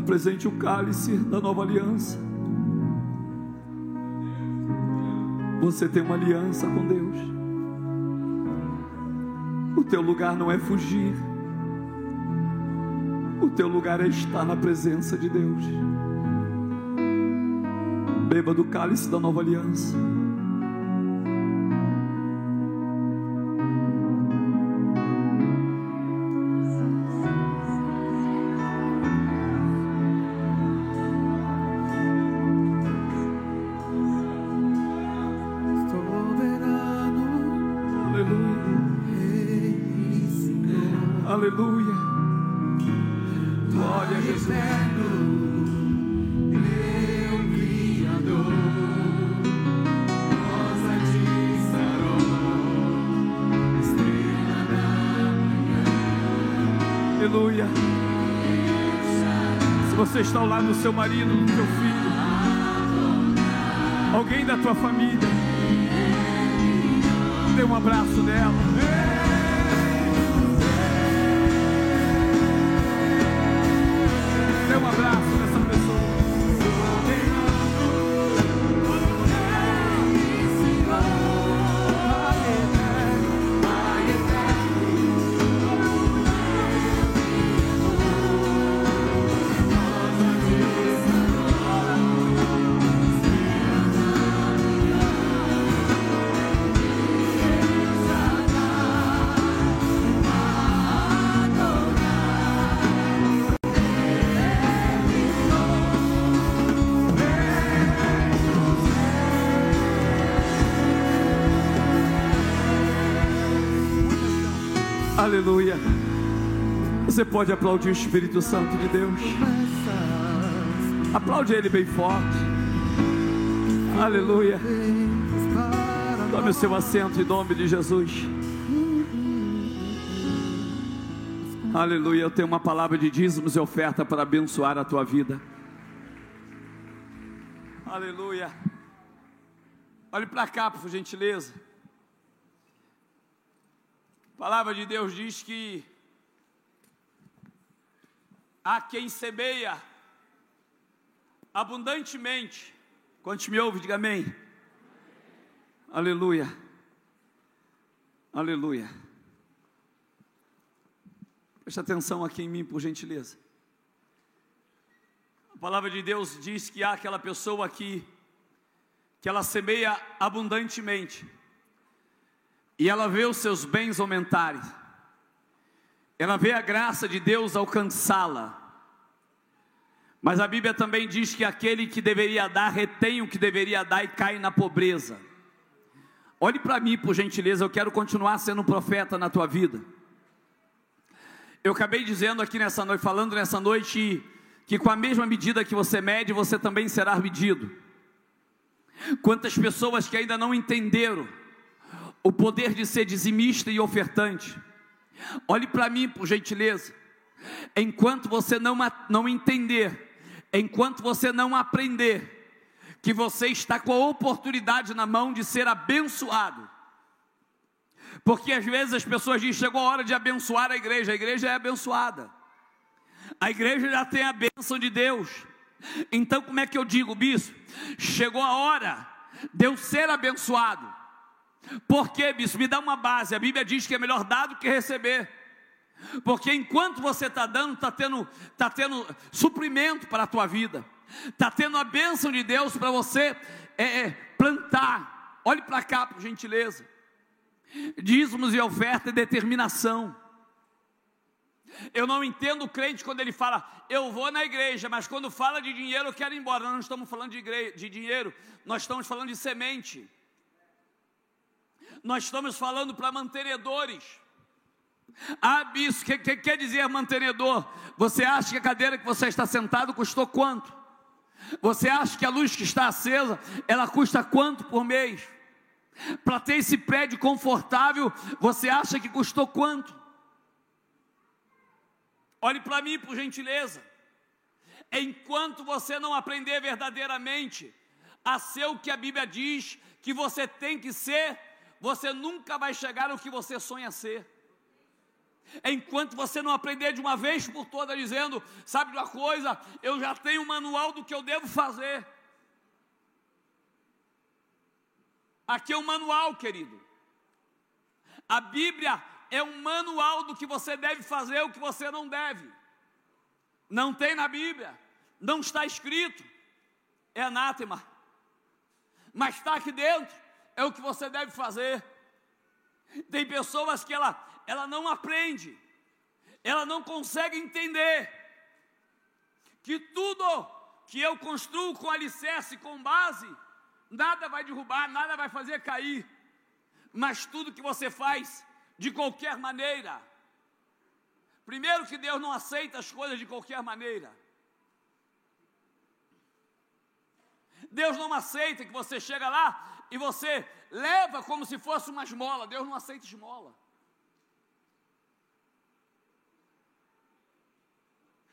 [0.05, 2.19] apresente o cálice da nova aliança.
[5.63, 7.19] Você tem uma aliança com Deus.
[9.79, 11.15] O teu lugar não é fugir.
[13.41, 15.65] O teu lugar é estar na presença de Deus.
[18.29, 19.97] Beba do cálice da nova aliança.
[60.33, 62.13] Ao lado do seu marido, do teu filho,
[64.15, 65.29] alguém da tua família.
[67.57, 69.04] Dê um abraço nela.
[117.15, 119.21] Você pode aplaudir o Espírito Santo de Deus.
[121.15, 122.37] Aplaude Ele bem forte.
[124.03, 124.61] Aleluia.
[126.33, 128.11] Tome o seu assento em nome de Jesus.
[131.73, 132.23] Aleluia.
[132.23, 135.41] Eu tenho uma palavra de dízimos e oferta para abençoar a tua vida.
[137.87, 138.53] Aleluia.
[140.11, 141.55] Olhe para cá, por gentileza.
[144.35, 145.94] A palavra de Deus diz que
[148.65, 149.81] há quem semeia
[151.53, 152.75] abundantemente.
[153.23, 154.35] Quantos me ouve, diga amém.
[155.93, 156.47] Aleluia.
[158.33, 158.89] Aleluia.
[161.63, 163.39] Preste atenção aqui em mim, por gentileza.
[165.55, 168.07] A palavra de Deus diz que há aquela pessoa aqui
[169.21, 171.27] que ela semeia abundantemente
[172.79, 174.61] e ela vê os seus bens aumentarem,
[176.19, 178.61] ela vê a graça de Deus alcançá-la.
[180.23, 184.05] Mas a Bíblia também diz que aquele que deveria dar retém o que deveria dar
[184.05, 185.21] e cai na pobreza.
[186.41, 189.81] Olhe para mim, por gentileza, eu quero continuar sendo um profeta na tua vida.
[191.63, 194.23] Eu acabei dizendo aqui nessa noite, falando nessa noite,
[194.67, 197.71] que com a mesma medida que você mede, você também será medido.
[199.21, 201.29] Quantas pessoas que ainda não entenderam
[202.23, 204.59] o poder de ser dizimista e ofertante.
[205.49, 206.95] Olhe para mim, por gentileza.
[207.77, 208.77] Enquanto você não,
[209.09, 210.17] não entender,
[210.53, 212.35] enquanto você não aprender,
[213.03, 216.69] que você está com a oportunidade na mão de ser abençoado.
[218.25, 221.49] Porque às vezes as pessoas dizem: chegou a hora de abençoar a igreja, a igreja
[221.49, 222.31] é abençoada,
[223.39, 225.29] a igreja já tem a bênção de Deus.
[226.11, 227.55] Então, como é que eu digo, bispo?
[227.99, 229.07] Chegou a hora
[229.53, 231.04] de eu ser abençoado.
[231.87, 232.59] Por quê, bispo?
[232.59, 233.35] Me dá uma base.
[233.35, 235.29] A Bíblia diz que é melhor dar do que receber.
[236.25, 240.85] Porque enquanto você está dando, está tendo, tá tendo suprimento para a tua vida,
[241.29, 243.37] está tendo a bênção de Deus para você
[243.79, 245.41] é, é, plantar.
[245.45, 246.87] Olhe para cá, por gentileza.
[248.03, 250.15] Dízimos e oferta e determinação.
[251.93, 255.61] Eu não entendo o crente quando ele fala, eu vou na igreja, mas quando fala
[255.61, 256.63] de dinheiro eu quero ir embora.
[256.63, 258.33] Nós não estamos falando de, igreja, de dinheiro,
[258.65, 260.09] nós estamos falando de semente
[262.05, 264.05] nós estamos falando para mantenedores.
[265.41, 267.67] Ah, bispo, o que, que, quer dizer mantenedor?
[267.97, 270.71] Você acha que a cadeira que você está sentado custou quanto?
[271.63, 275.27] Você acha que a luz que está acesa, ela custa quanto por mês?
[276.25, 279.99] Para ter esse prédio confortável, você acha que custou quanto?
[282.41, 283.83] Olhe para mim, por gentileza.
[284.93, 287.75] Enquanto você não aprender verdadeiramente
[288.23, 291.39] a ser o que a Bíblia diz que você tem que ser,
[291.85, 294.27] você nunca vai chegar ao que você sonha ser.
[295.63, 300.01] Enquanto você não aprender de uma vez por todas, dizendo, sabe de uma coisa, eu
[300.01, 301.97] já tenho um manual do que eu devo fazer.
[305.47, 306.81] Aqui é um manual, querido.
[308.27, 308.95] A Bíblia
[309.31, 312.51] é um manual do que você deve fazer, o que você não deve.
[313.69, 314.73] Não tem na Bíblia,
[315.21, 316.25] não está escrito,
[317.15, 317.87] é anátema.
[319.13, 320.24] Mas está aqui dentro
[320.57, 321.83] é o que você deve fazer.
[323.11, 324.11] Tem pessoas que ela,
[324.47, 325.59] ela não aprende,
[326.43, 328.11] ela não consegue entender
[329.63, 330.25] que tudo
[330.87, 333.29] que eu construo com alicerce, com base,
[333.91, 336.07] nada vai derrubar, nada vai fazer cair,
[336.93, 338.45] mas tudo que você faz
[338.79, 340.01] de qualquer maneira.
[341.45, 344.15] Primeiro que Deus não aceita as coisas de qualquer maneira.
[347.71, 352.47] Deus não aceita que você chega lá e você leva como se fosse uma esmola.
[352.47, 353.55] Deus não aceita esmola.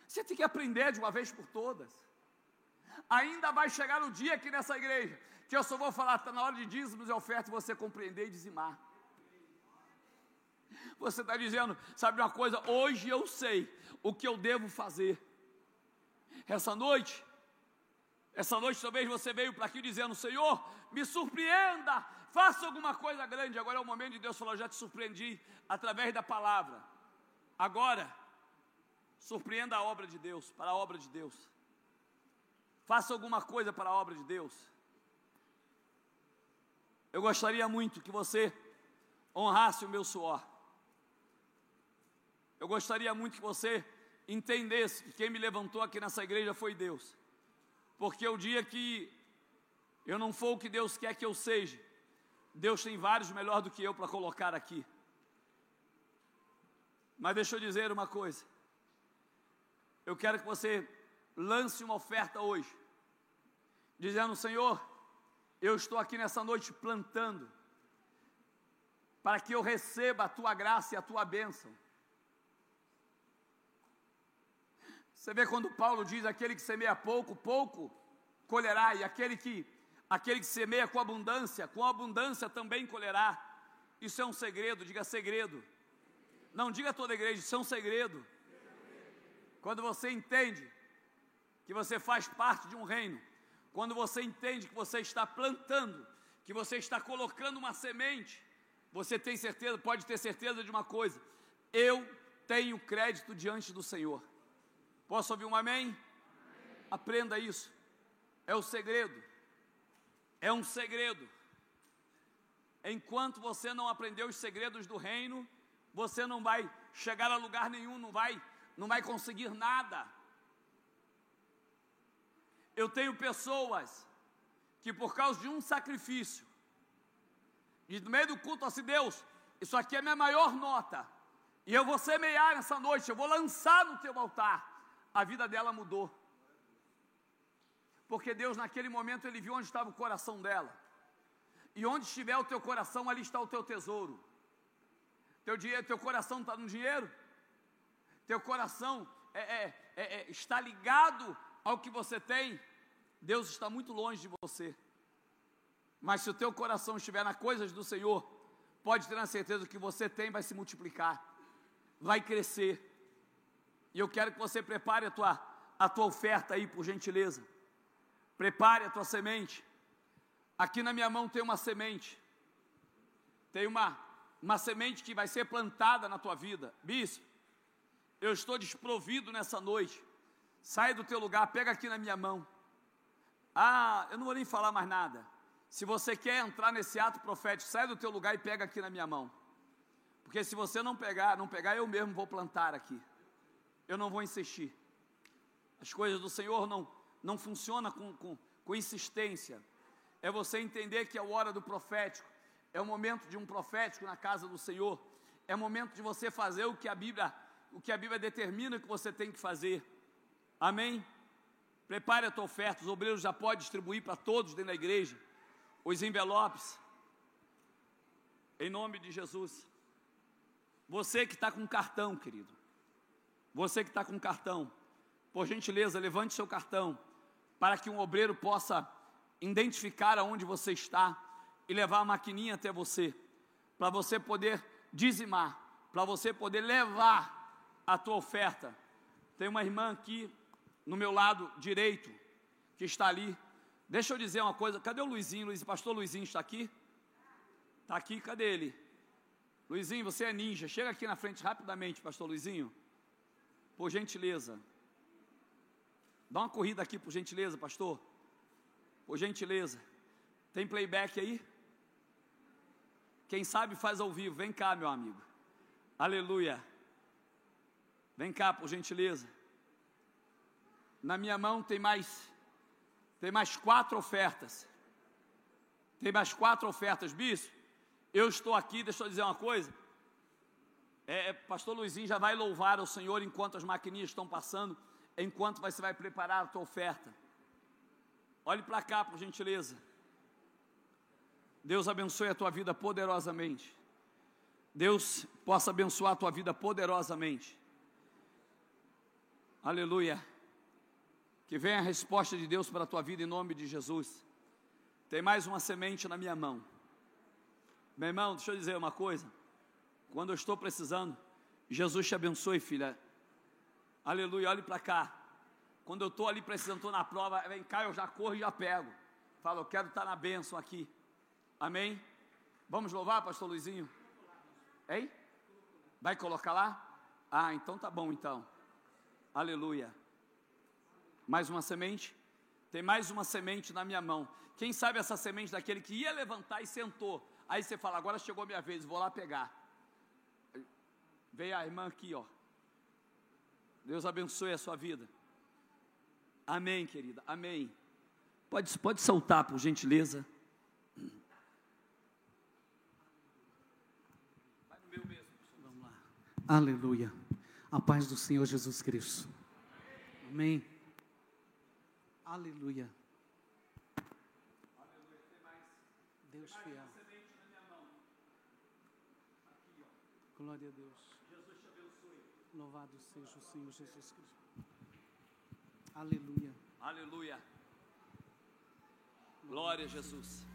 [0.07, 1.91] Você tem que aprender de uma vez por todas.
[3.09, 5.17] Ainda vai chegar o dia aqui nessa igreja
[5.51, 8.27] que eu só vou falar, está na hora de dízimos e oferta e você compreender
[8.27, 8.79] e dizimar.
[10.97, 12.57] Você está dizendo, sabe uma coisa?
[12.69, 13.59] Hoje eu sei
[14.01, 15.21] o que eu devo fazer.
[16.47, 17.21] Essa noite,
[18.33, 23.59] essa noite talvez você veio para aqui dizendo: Senhor, me surpreenda, faça alguma coisa grande.
[23.59, 26.81] Agora é o momento de Deus falar: Já te surpreendi através da palavra.
[27.57, 28.11] Agora,
[29.19, 31.33] surpreenda a obra de Deus, para a obra de Deus.
[32.85, 34.53] Faça alguma coisa para a obra de Deus.
[37.13, 38.51] Eu gostaria muito que você
[39.35, 40.41] honrasse o meu suor.
[42.59, 43.83] Eu gostaria muito que você
[44.27, 47.17] entendesse que quem me levantou aqui nessa igreja foi Deus.
[48.01, 48.85] Porque o dia que
[50.11, 51.79] eu não for o que Deus quer que eu seja,
[52.65, 54.79] Deus tem vários melhor do que eu para colocar aqui.
[57.23, 58.43] Mas deixa eu dizer uma coisa.
[60.03, 60.71] Eu quero que você
[61.51, 62.71] lance uma oferta hoje,
[63.99, 64.75] dizendo: Senhor,
[65.61, 67.45] eu estou aqui nessa noite plantando,
[69.21, 71.71] para que eu receba a tua graça e a tua bênção.
[75.21, 77.81] Você vê quando Paulo diz: aquele que semeia pouco, pouco
[78.47, 79.55] colherá, e aquele que,
[80.09, 83.29] aquele que semeia com abundância, com abundância também colherá.
[84.07, 85.63] Isso é um segredo, diga segredo.
[86.51, 88.25] Não diga toda a igreja, isso é um segredo.
[89.61, 90.65] Quando você entende
[91.65, 93.21] que você faz parte de um reino,
[93.71, 95.99] quando você entende que você está plantando,
[96.47, 98.43] que você está colocando uma semente,
[98.91, 101.21] você tem certeza, pode ter certeza de uma coisa:
[101.71, 101.97] eu
[102.47, 104.30] tenho crédito diante do Senhor.
[105.11, 105.87] Posso ouvir um amém?
[105.87, 105.97] amém?
[106.89, 107.69] Aprenda isso.
[108.47, 109.17] É o segredo.
[110.39, 111.27] É um segredo.
[112.81, 115.45] Enquanto você não aprender os segredos do reino,
[115.93, 116.61] você não vai
[116.93, 118.41] chegar a lugar nenhum, não vai,
[118.77, 120.07] não vai conseguir nada.
[122.73, 124.07] Eu tenho pessoas
[124.81, 126.47] que por causa de um sacrifício,
[127.89, 129.25] e no meio do culto assim, Deus,
[129.59, 131.05] isso aqui é minha maior nota,
[131.67, 134.70] e eu vou semear nessa noite, eu vou lançar no teu altar
[135.13, 136.05] a vida dela mudou.
[138.07, 140.71] Porque Deus, naquele momento, Ele viu onde estava o coração dela.
[141.75, 144.21] E onde estiver o teu coração, ali está o teu tesouro.
[145.45, 147.09] Teu, dinheiro, teu coração está no dinheiro?
[148.27, 152.59] Teu coração é, é, é, é, está ligado ao que você tem?
[153.21, 154.75] Deus está muito longe de você.
[156.01, 158.19] Mas se o teu coração estiver nas coisas do Senhor,
[158.83, 161.23] pode ter a certeza que você tem vai se multiplicar,
[161.99, 162.90] vai crescer.
[163.93, 165.39] E eu quero que você prepare a tua,
[165.77, 167.43] a tua oferta aí, por gentileza.
[168.37, 169.63] Prepare a tua semente.
[170.57, 172.19] Aqui na minha mão tem uma semente.
[173.51, 173.97] Tem uma,
[174.41, 176.73] uma semente que vai ser plantada na tua vida.
[176.83, 177.25] Bispo,
[178.21, 180.01] eu estou desprovido nessa noite.
[180.61, 182.47] Sai do teu lugar, pega aqui na minha mão.
[183.53, 185.25] Ah, eu não vou nem falar mais nada.
[185.67, 188.89] Se você quer entrar nesse ato profético, sai do teu lugar e pega aqui na
[188.89, 189.29] minha mão.
[190.23, 193.01] Porque se você não pegar, não pegar, eu mesmo vou plantar aqui
[193.91, 194.69] eu não vou insistir.
[195.81, 196.87] As coisas do Senhor não,
[197.21, 199.61] não funcionam com, com, com insistência.
[200.21, 202.29] É você entender que é a hora do profético,
[202.73, 204.97] é o momento de um profético na casa do Senhor,
[205.45, 207.33] é o momento de você fazer o que a Bíblia,
[207.71, 209.83] o que a Bíblia determina que você tem que fazer.
[210.57, 211.05] Amém?
[211.85, 215.19] Prepare a tua oferta, os obreiros já podem distribuir para todos dentro da igreja
[215.83, 216.79] os envelopes.
[218.57, 219.67] Em nome de Jesus.
[220.87, 222.60] Você que está com cartão, querido.
[223.53, 224.71] Você que está com cartão,
[225.33, 226.97] por gentileza, levante seu cartão,
[227.59, 228.89] para que um obreiro possa
[229.39, 231.17] identificar aonde você está
[231.67, 233.13] e levar a maquininha até você,
[233.77, 235.59] para você poder dizimar,
[235.91, 238.75] para você poder levar a tua oferta.
[239.37, 240.31] Tem uma irmã aqui
[240.85, 242.09] no meu lado direito
[242.77, 243.35] que está ali.
[243.87, 245.47] Deixa eu dizer uma coisa, cadê o Luizinho?
[245.47, 246.69] Luiz, pastor Luizinho está aqui?
[247.81, 248.75] Está aqui, cadê ele?
[249.69, 250.67] Luizinho, você é ninja.
[250.67, 252.71] Chega aqui na frente rapidamente, pastor Luizinho.
[253.77, 254.59] Por gentileza.
[256.29, 257.99] Dá uma corrida aqui, por gentileza, pastor.
[259.05, 259.79] Por gentileza.
[260.53, 261.41] Tem playback aí?
[263.27, 264.35] Quem sabe faz ao vivo.
[264.35, 265.21] Vem cá, meu amigo.
[265.97, 266.63] Aleluia.
[268.17, 269.27] Vem cá, por gentileza.
[271.01, 272.31] Na minha mão tem mais
[273.21, 274.67] tem mais quatro ofertas.
[276.01, 277.53] Tem mais quatro ofertas, bispo.
[278.11, 279.71] Eu estou aqui, deixa eu dizer uma coisa.
[281.07, 284.77] É, é, pastor Luizinho já vai louvar o Senhor enquanto as maquininhas estão passando,
[285.17, 287.13] enquanto você vai preparar a tua oferta.
[288.45, 289.77] Olhe para cá, por gentileza.
[291.63, 293.75] Deus abençoe a tua vida poderosamente.
[294.73, 297.59] Deus possa abençoar a tua vida poderosamente.
[299.61, 300.23] Aleluia.
[301.47, 304.25] Que venha a resposta de Deus para a tua vida em nome de Jesus.
[305.09, 306.63] Tem mais uma semente na minha mão.
[307.97, 309.29] Meu irmão, deixa eu dizer uma coisa.
[310.11, 311.17] Quando eu estou precisando,
[311.69, 312.97] Jesus te abençoe, filha.
[314.03, 315.15] Aleluia, olhe para cá.
[315.85, 318.51] Quando eu estou ali precisando, estou na prova, vem cá, eu já corro e já
[318.51, 318.91] pego.
[319.41, 320.87] Falo, eu quero estar na bênção aqui.
[321.59, 322.01] Amém?
[322.69, 323.89] Vamos louvar, pastor Luizinho?
[324.89, 325.09] Hein?
[326.01, 326.69] Vai colocar lá?
[327.31, 328.45] Ah, então tá bom então.
[329.33, 329.93] Aleluia.
[331.25, 332.15] Mais uma semente?
[332.71, 334.27] Tem mais uma semente na minha mão.
[334.57, 337.25] Quem sabe essa semente daquele que ia levantar e sentou.
[337.47, 339.60] Aí você fala, agora chegou a minha vez, vou lá pegar.
[341.31, 342.23] Veio a irmã aqui, ó.
[343.83, 345.07] Deus abençoe a sua vida.
[346.45, 347.23] Amém, querida.
[347.25, 347.71] Amém.
[348.49, 350.25] Pode, pode soltar, por gentileza.
[354.69, 355.27] Vai no meu mesmo.
[355.63, 355.93] Vamos lá.
[356.47, 357.13] Aleluia.
[357.71, 359.29] A paz do Senhor Jesus Cristo.
[360.29, 360.63] Amém.
[362.25, 362.89] Aleluia.
[366.31, 366.83] Deus fiel.
[370.37, 371.10] Glória a Deus.
[372.61, 374.65] Louvado seja o Senhor Jesus Cristo.
[375.95, 376.51] Aleluia.
[376.79, 377.39] Aleluia.
[379.47, 380.45] Glória a Jesus.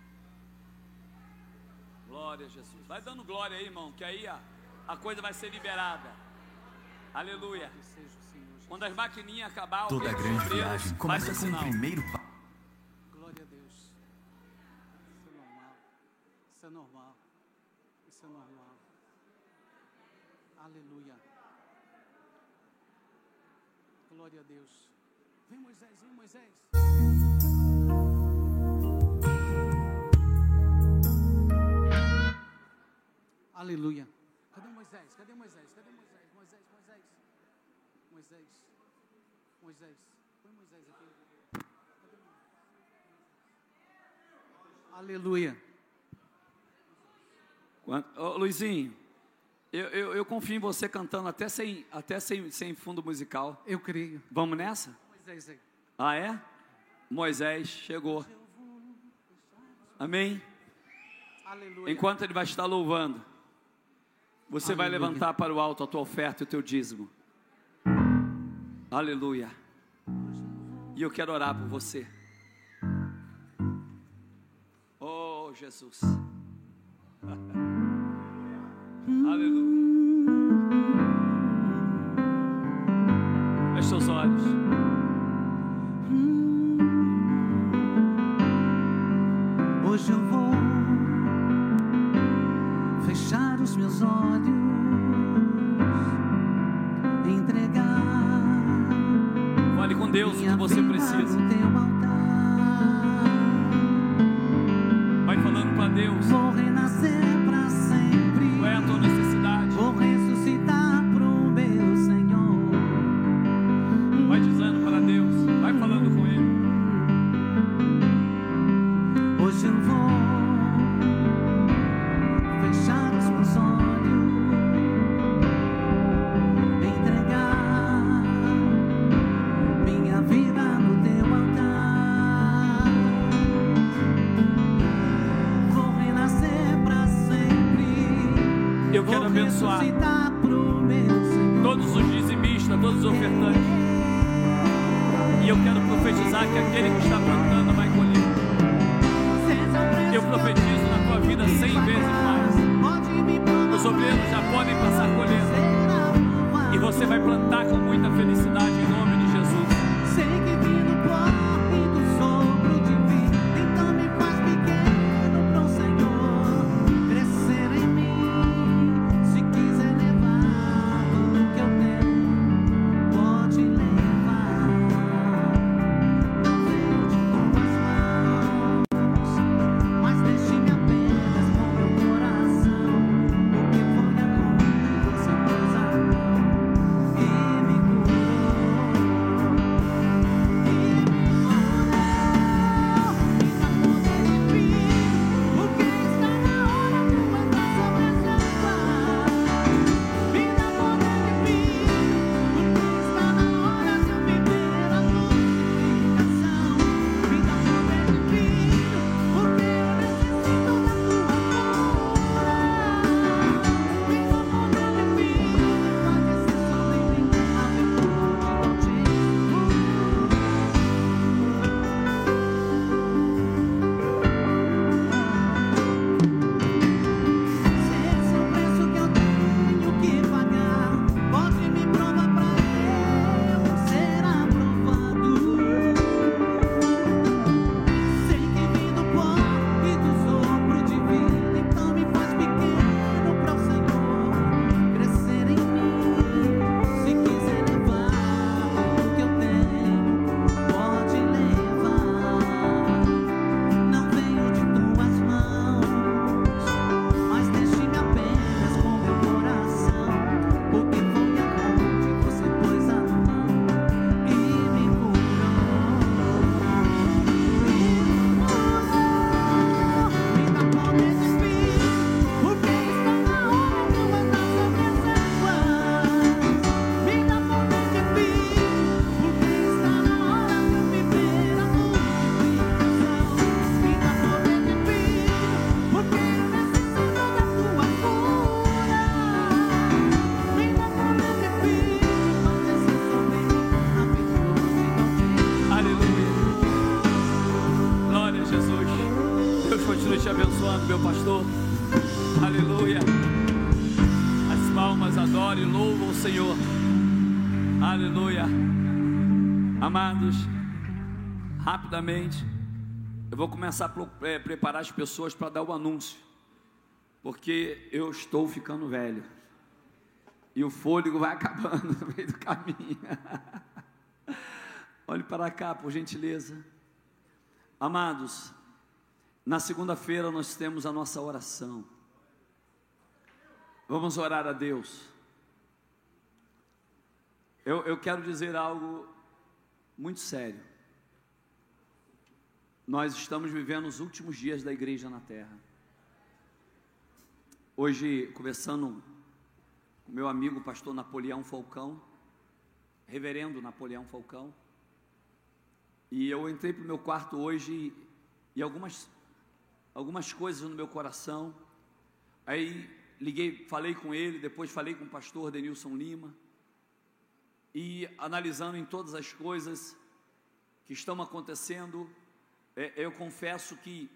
[2.07, 2.87] Glória a Jesus.
[2.87, 4.41] Vai dando glória aí, irmão, que aí a,
[4.87, 6.15] a coisa vai ser liberada.
[7.13, 7.73] Aleluia.
[8.69, 12.33] Quando as maquininhas acabar, toda grande viagem começa com o primeiro passo.
[13.11, 13.75] Glória a Deus.
[15.13, 15.75] Isso é normal.
[16.55, 17.17] Isso é normal.
[18.07, 18.77] Isso é normal.
[20.59, 21.27] Aleluia.
[24.27, 24.89] Glória a Deus.
[25.49, 26.53] Vem Moisés, vem Moisés.
[33.55, 34.09] Aleluia.
[34.53, 35.15] Cadê Moisés?
[35.15, 35.73] Cadê Moisés?
[35.77, 36.33] Cadê Moisés?
[36.35, 37.05] Moisés, Moisés.
[38.11, 38.49] Moisés.
[39.63, 39.97] Moisés.
[40.43, 41.05] Põe Moisés aqui.
[44.93, 45.57] Aleluia.
[48.17, 48.93] Ô, Luizinho,
[49.77, 53.63] eu, eu, eu, confio em você cantando até, sem, até sem, sem fundo musical.
[53.67, 54.23] Eu creio.
[54.31, 54.97] Vamos nessa?
[55.11, 55.59] Moisés aí.
[55.99, 56.41] Ah, é?
[57.11, 58.25] Moisés chegou.
[59.99, 60.41] Amém?
[61.45, 61.93] Aleluia.
[61.93, 63.25] Enquanto ele vai estar louvando,
[64.49, 64.77] você Aleluia.
[64.77, 67.11] vai levantar para o alto a tua oferta e o teu dízimo.
[68.91, 69.51] Aleluia.
[70.95, 72.07] E eu quero orar por você.
[75.01, 76.01] Oh, Jesus.
[79.09, 79.67] Aleluia.
[83.75, 84.43] Feche seus olhos.
[89.89, 90.51] Hoje eu vou
[93.07, 94.49] fechar os meus olhos,
[97.29, 98.03] entregar.
[99.77, 101.39] Fale com Deus o que você precisa.
[312.09, 316.17] Eu vou começar a é, preparar as pessoas para dar o anúncio,
[317.21, 319.25] porque eu estou ficando velho
[320.55, 323.01] e o fôlego vai acabando no meio do caminho.
[325.09, 326.65] Olhe para cá, por gentileza.
[327.81, 328.53] Amados,
[329.45, 331.85] na segunda-feira nós temos a nossa oração.
[333.89, 335.09] Vamos orar a Deus.
[337.65, 339.09] Eu, eu quero dizer algo
[339.99, 340.76] muito sério.
[342.87, 345.59] Nós estamos vivendo os últimos dias da igreja na terra.
[347.77, 349.03] Hoje, conversando
[350.05, 352.01] com meu amigo pastor Napoleão Falcão,
[353.09, 354.55] reverendo Napoleão Falcão,
[356.13, 357.93] e eu entrei para o meu quarto hoje
[358.55, 359.11] e algumas,
[359.93, 361.53] algumas coisas no meu coração.
[362.47, 362.89] Aí
[363.21, 366.33] liguei, falei com ele, depois falei com o pastor Denilson Lima.
[367.75, 369.97] E analisando em todas as coisas
[370.87, 372.09] que estão acontecendo,
[372.77, 374.11] é, eu confesso que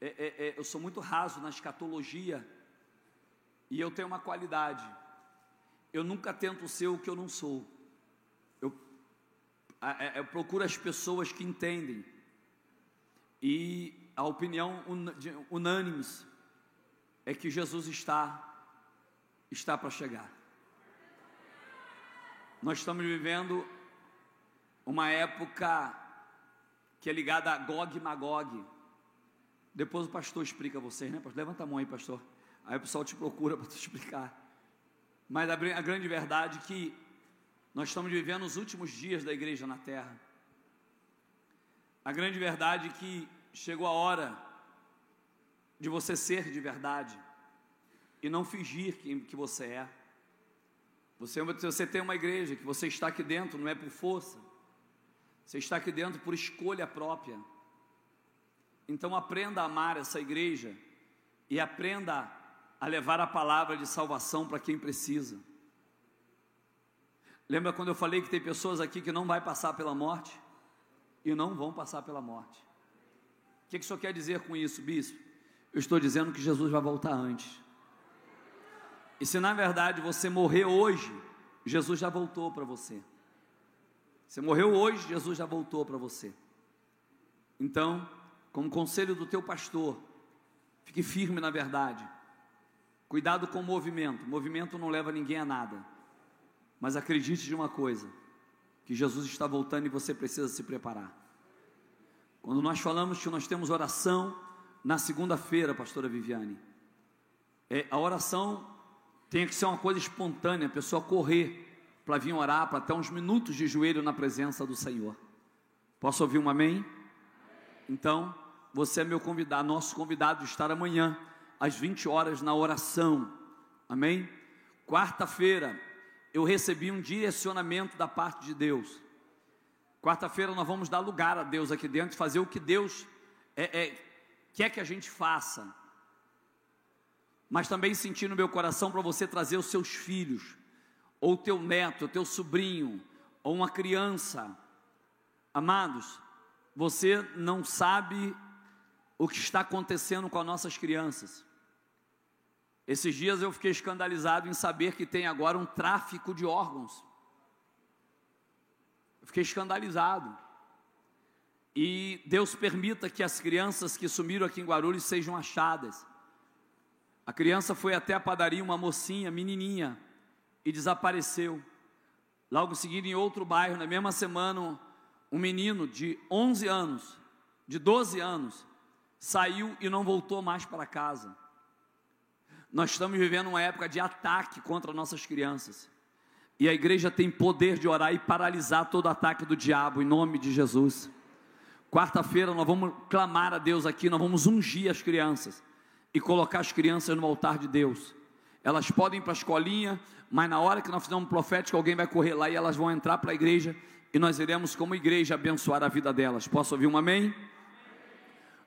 [0.00, 2.46] é, é, é eu sou muito raso na escatologia
[3.70, 4.86] e eu tenho uma qualidade.
[5.92, 7.66] Eu nunca tento ser o que eu não sou.
[9.80, 12.04] É, eu procuro as pessoas que entendem.
[13.42, 14.84] E a opinião
[15.50, 16.04] unânime
[17.26, 18.48] é que Jesus está
[19.50, 20.30] está para chegar.
[22.62, 23.66] Nós estamos vivendo
[24.86, 26.01] uma época
[27.02, 28.64] que é ligada a Gog e Magog.
[29.74, 31.20] Depois o pastor explica a vocês, né?
[31.34, 32.22] Levanta a mão aí, pastor.
[32.64, 34.32] Aí o pessoal te procura para te explicar.
[35.28, 36.94] Mas a, a grande verdade é que
[37.74, 40.16] nós estamos vivendo os últimos dias da igreja na terra.
[42.04, 44.38] A grande verdade é que chegou a hora
[45.80, 47.18] de você ser de verdade
[48.22, 49.88] e não fingir que, que você é.
[51.18, 54.38] Você, você tem uma igreja que você está aqui dentro, não é por força,
[55.44, 57.38] você está aqui dentro por escolha própria.
[58.88, 60.76] Então aprenda a amar essa igreja
[61.48, 62.30] e aprenda
[62.80, 65.38] a levar a palavra de salvação para quem precisa.
[67.48, 70.32] Lembra quando eu falei que tem pessoas aqui que não vai passar pela morte?
[71.24, 72.58] E não vão passar pela morte.
[73.66, 75.18] O que, que o senhor quer dizer com isso, bispo?
[75.72, 77.60] Eu estou dizendo que Jesus vai voltar antes.
[79.20, 81.12] E se na verdade você morrer hoje,
[81.64, 83.00] Jesus já voltou para você.
[84.32, 86.32] Você morreu hoje, Jesus já voltou para você.
[87.60, 88.08] Então,
[88.50, 90.02] como conselho do teu pastor,
[90.84, 92.02] fique firme na verdade.
[93.10, 94.24] Cuidado com o movimento.
[94.24, 95.84] O movimento não leva ninguém a nada.
[96.80, 98.08] Mas acredite de uma coisa:
[98.86, 101.12] que Jesus está voltando e você precisa se preparar.
[102.40, 104.34] Quando nós falamos que nós temos oração
[104.82, 106.58] na segunda-feira, pastora Viviane,
[107.68, 108.66] é, a oração
[109.28, 111.71] tem que ser uma coisa espontânea, a pessoa correr
[112.12, 115.16] para vir orar, para ter uns minutos de joelho na presença do Senhor.
[115.98, 116.84] Posso ouvir um amém?
[117.88, 118.34] Então,
[118.70, 121.18] você é meu convidado, nosso convidado de estar amanhã,
[121.58, 123.32] às 20 horas, na oração.
[123.88, 124.28] Amém?
[124.86, 125.80] Quarta-feira,
[126.34, 129.00] eu recebi um direcionamento da parte de Deus.
[130.02, 133.06] Quarta-feira nós vamos dar lugar a Deus aqui dentro, fazer o que Deus
[133.56, 134.04] é, é,
[134.52, 135.74] quer que a gente faça.
[137.48, 140.60] Mas também senti no meu coração para você trazer os seus filhos,
[141.22, 143.00] ou teu neto, teu sobrinho,
[143.44, 144.58] ou uma criança.
[145.54, 146.20] Amados,
[146.74, 148.36] você não sabe
[149.16, 151.44] o que está acontecendo com as nossas crianças.
[152.88, 157.04] Esses dias eu fiquei escandalizado em saber que tem agora um tráfico de órgãos.
[159.20, 160.36] Eu fiquei escandalizado.
[161.74, 166.04] E Deus permita que as crianças que sumiram aqui em Guarulhos sejam achadas.
[167.24, 169.96] A criança foi até a padaria, uma mocinha, menininha,
[170.64, 171.62] e desapareceu.
[172.50, 174.78] Logo em seguida, em outro bairro, na mesma semana,
[175.30, 177.18] um menino de 11 anos,
[177.66, 178.66] de 12 anos,
[179.18, 181.34] saiu e não voltou mais para casa.
[182.72, 185.90] Nós estamos vivendo uma época de ataque contra nossas crianças.
[186.58, 190.38] E a igreja tem poder de orar e paralisar todo ataque do diabo em nome
[190.38, 191.10] de Jesus.
[191.90, 195.62] Quarta-feira nós vamos clamar a Deus aqui, nós vamos ungir as crianças
[196.14, 198.14] e colocar as crianças no altar de Deus.
[198.64, 200.00] Elas podem ir para a escolinha,
[200.32, 202.90] mas na hora que nós fizermos um profético, alguém vai correr lá e elas vão
[202.90, 203.76] entrar para a igreja
[204.14, 206.48] e nós iremos, como igreja, abençoar a vida delas.
[206.48, 207.34] Posso ouvir um amém?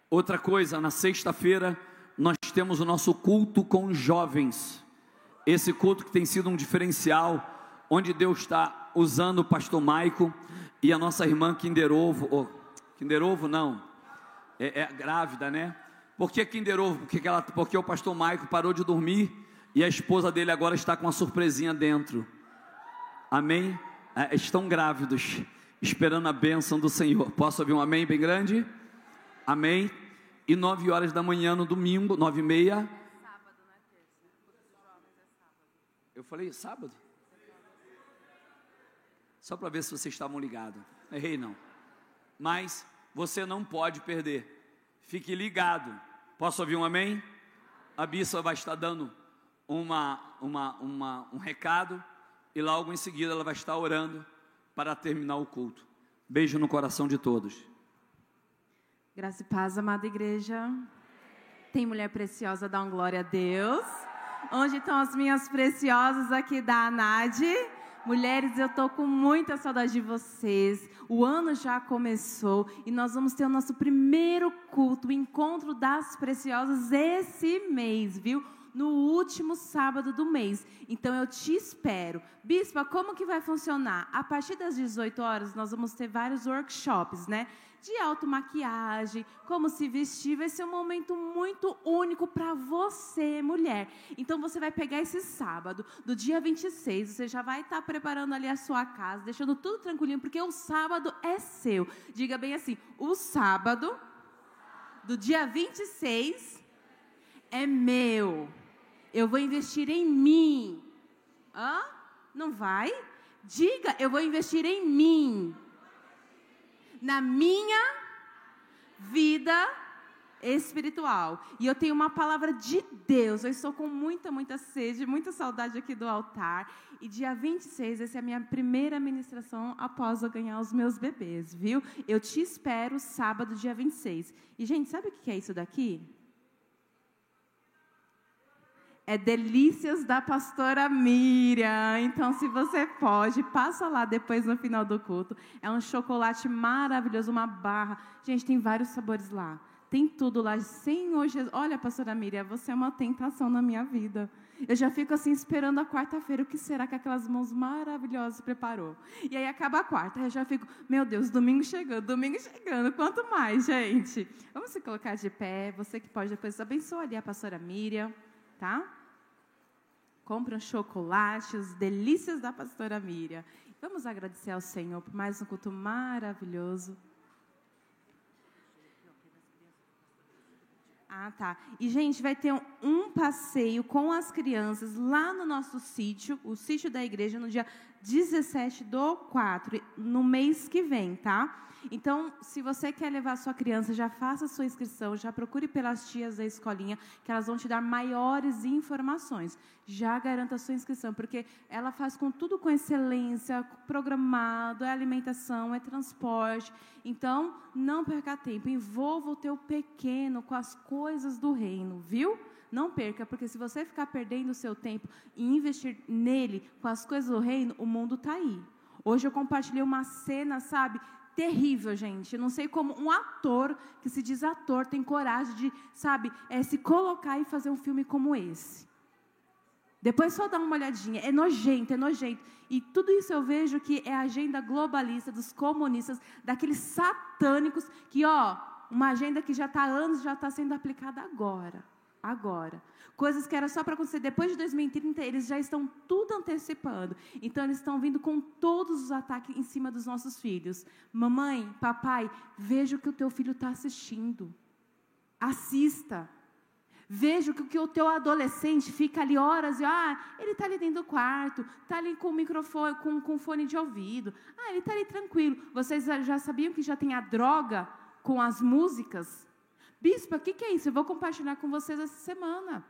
[0.08, 1.76] Outra coisa, na sexta-feira
[2.16, 4.86] nós temos o nosso culto com jovens.
[5.44, 7.44] Esse culto que tem sido um diferencial,
[7.90, 10.32] onde Deus está usando o pastor Maico
[10.84, 12.46] e a nossa irmã Kinderovo, oh,
[12.96, 13.82] Kinderovo não,
[14.60, 15.76] é, é grávida, né?
[16.16, 17.00] Por que Kinder Ovo?
[17.00, 19.45] Porque, ela, porque o pastor Maico parou de dormir
[19.76, 22.26] e a esposa dele agora está com uma surpresinha dentro.
[23.30, 23.78] Amém?
[24.16, 25.42] É, estão grávidos,
[25.82, 27.30] esperando a bênção do Senhor.
[27.32, 28.66] Posso ouvir um amém bem grande?
[29.46, 29.92] Amém?
[30.48, 32.90] E nove horas da manhã no domingo, nove e meia.
[36.16, 36.94] Eu falei sábado?
[39.42, 40.82] Só para ver se vocês estavam ligados.
[41.12, 41.54] Errei não.
[42.40, 44.50] Mas você não pode perder.
[45.02, 45.94] Fique ligado.
[46.38, 47.22] Posso ouvir um amém?
[47.98, 49.12] A Bissa vai estar dando
[49.68, 52.04] uma, uma, uma, um recado
[52.54, 54.26] e logo em seguida ela vai estar orando
[54.76, 55.86] para terminar o culto.
[56.28, 57.66] Beijo no coração de todos.
[59.16, 60.70] Graça e paz, amada igreja.
[61.72, 63.86] Tem mulher preciosa, dá um glória a Deus.
[64.52, 67.44] Onde estão as minhas preciosas aqui da ANAD?
[68.06, 70.88] Mulheres, eu estou com muita saudade de vocês.
[71.10, 76.16] O ano já começou e nós vamos ter o nosso primeiro culto, o encontro das
[76.16, 78.44] preciosas esse mês, viu?
[78.76, 80.68] No último sábado do mês.
[80.88, 82.22] Então eu te espero.
[82.44, 84.10] Bispa, como que vai funcionar?
[84.12, 87.48] A partir das 18 horas nós vamos ter vários workshops, né?
[87.86, 93.88] de automaquiagem, como se vestir, vai ser um momento muito único para você, mulher.
[94.18, 98.34] Então você vai pegar esse sábado, do dia 26, você já vai estar tá preparando
[98.34, 101.88] ali a sua casa, deixando tudo tranquilinho, porque o sábado é seu.
[102.12, 103.96] Diga bem assim: o sábado
[105.04, 106.60] do dia 26
[107.52, 108.50] é meu.
[109.20, 110.84] Eu vou investir em mim.
[111.56, 111.82] Hã?
[112.34, 112.92] Não vai?
[113.46, 115.56] Diga, eu vou investir em mim
[117.02, 117.84] na minha
[119.00, 119.56] vida
[120.44, 121.42] espiritual.
[121.62, 123.46] E eu tenho uma palavra de Deus.
[123.46, 126.70] Eu estou com muita, muita sede, muita saudade aqui do altar.
[127.00, 131.56] E dia 26, essa é a minha primeira ministração após eu ganhar os meus bebês,
[131.56, 131.82] viu?
[132.06, 134.34] Eu te espero sábado, dia 26.
[134.60, 136.02] E, gente, sabe o que é isso daqui?
[139.08, 142.00] É Delícias da Pastora Miriam.
[142.00, 145.38] Então, se você pode, passa lá depois no final do culto.
[145.62, 148.00] É um chocolate maravilhoso, uma barra.
[148.24, 149.60] Gente, tem vários sabores lá.
[149.92, 150.60] Tem tudo lá.
[150.60, 151.52] Senhor Jesus.
[151.54, 154.30] Olha, Pastora Miriam, você é uma tentação na minha vida.
[154.68, 156.42] Eu já fico assim esperando a quarta-feira.
[156.42, 158.96] O que será que aquelas mãos maravilhosas preparou?
[159.30, 160.20] E aí acaba a quarta.
[160.22, 162.92] Eu já fico, meu Deus, domingo chegando, domingo chegando.
[162.94, 164.28] Quanto mais, gente?
[164.52, 165.72] Vamos se colocar de pé.
[165.78, 168.12] Você que pode depois abençoar ali a pastora Miriam
[168.58, 168.84] tá?
[170.26, 173.46] Compre um chocolate, as delícias da pastora Miriam.
[173.80, 176.98] Vamos agradecer ao Senhor por mais um culto maravilhoso.
[181.08, 181.58] Ah, tá.
[181.80, 186.90] E, gente, vai ter um, passeio com as crianças lá no nosso sítio, o sítio
[186.90, 187.66] da igreja, no dia
[188.06, 191.64] 17 do 4, no mês que vem, tá?
[191.92, 196.38] Então, se você quer levar sua criança, já faça sua inscrição, já procure pelas tias
[196.38, 199.58] da escolinha, que elas vão te dar maiores informações.
[199.88, 205.74] Já garanta a sua inscrição, porque ela faz com tudo com excelência, programado, é alimentação,
[205.74, 206.72] é transporte.
[207.04, 212.38] Então, não perca tempo, envolva o teu pequeno com as coisas do reino, viu?
[212.76, 217.06] Não perca, porque se você ficar perdendo o seu tempo e investir nele com as
[217.06, 218.62] coisas do reino, o mundo está aí.
[219.02, 221.00] Hoje eu compartilhei uma cena, sabe,
[221.38, 222.38] terrível, gente.
[222.38, 226.78] Não sei como um ator que se diz ator tem coragem de, sabe, é, se
[226.78, 228.86] colocar e fazer um filme como esse.
[230.02, 231.22] Depois só dá uma olhadinha.
[231.22, 232.44] É nojento, é nojento.
[232.70, 238.26] E tudo isso eu vejo que é a agenda globalista dos comunistas, daqueles satânicos que,
[238.26, 238.58] ó,
[238.92, 241.95] uma agenda que já está há anos, já está sendo aplicada agora
[242.32, 242.82] agora.
[243.16, 247.16] Coisas que era só para acontecer depois de 2030, eles já estão tudo antecipando.
[247.42, 250.86] Então, eles estão vindo com todos os ataques em cima dos nossos filhos.
[251.14, 254.54] Mamãe, papai, veja o que o teu filho está assistindo.
[255.40, 256.30] Assista.
[257.08, 261.04] Veja que, que o teu adolescente fica ali horas e, ah, ele está ali dentro
[261.04, 264.34] do quarto, está ali com o microfone, com, com fone de ouvido.
[264.58, 265.56] Ah, ele está ali tranquilo.
[265.74, 267.88] Vocês já sabiam que já tem a droga
[268.24, 269.48] com as músicas?
[270.00, 270.90] Bispa, o que, que é isso?
[270.90, 272.86] Eu vou compartilhar com vocês essa semana.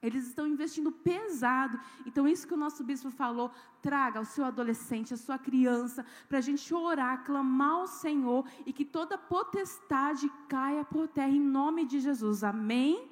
[0.00, 1.78] Eles estão investindo pesado.
[2.06, 3.50] Então, isso que o nosso bispo falou,
[3.82, 8.72] traga o seu adolescente, a sua criança, para a gente orar, clamar ao Senhor e
[8.72, 12.44] que toda potestade caia por terra em nome de Jesus.
[12.44, 13.07] Amém?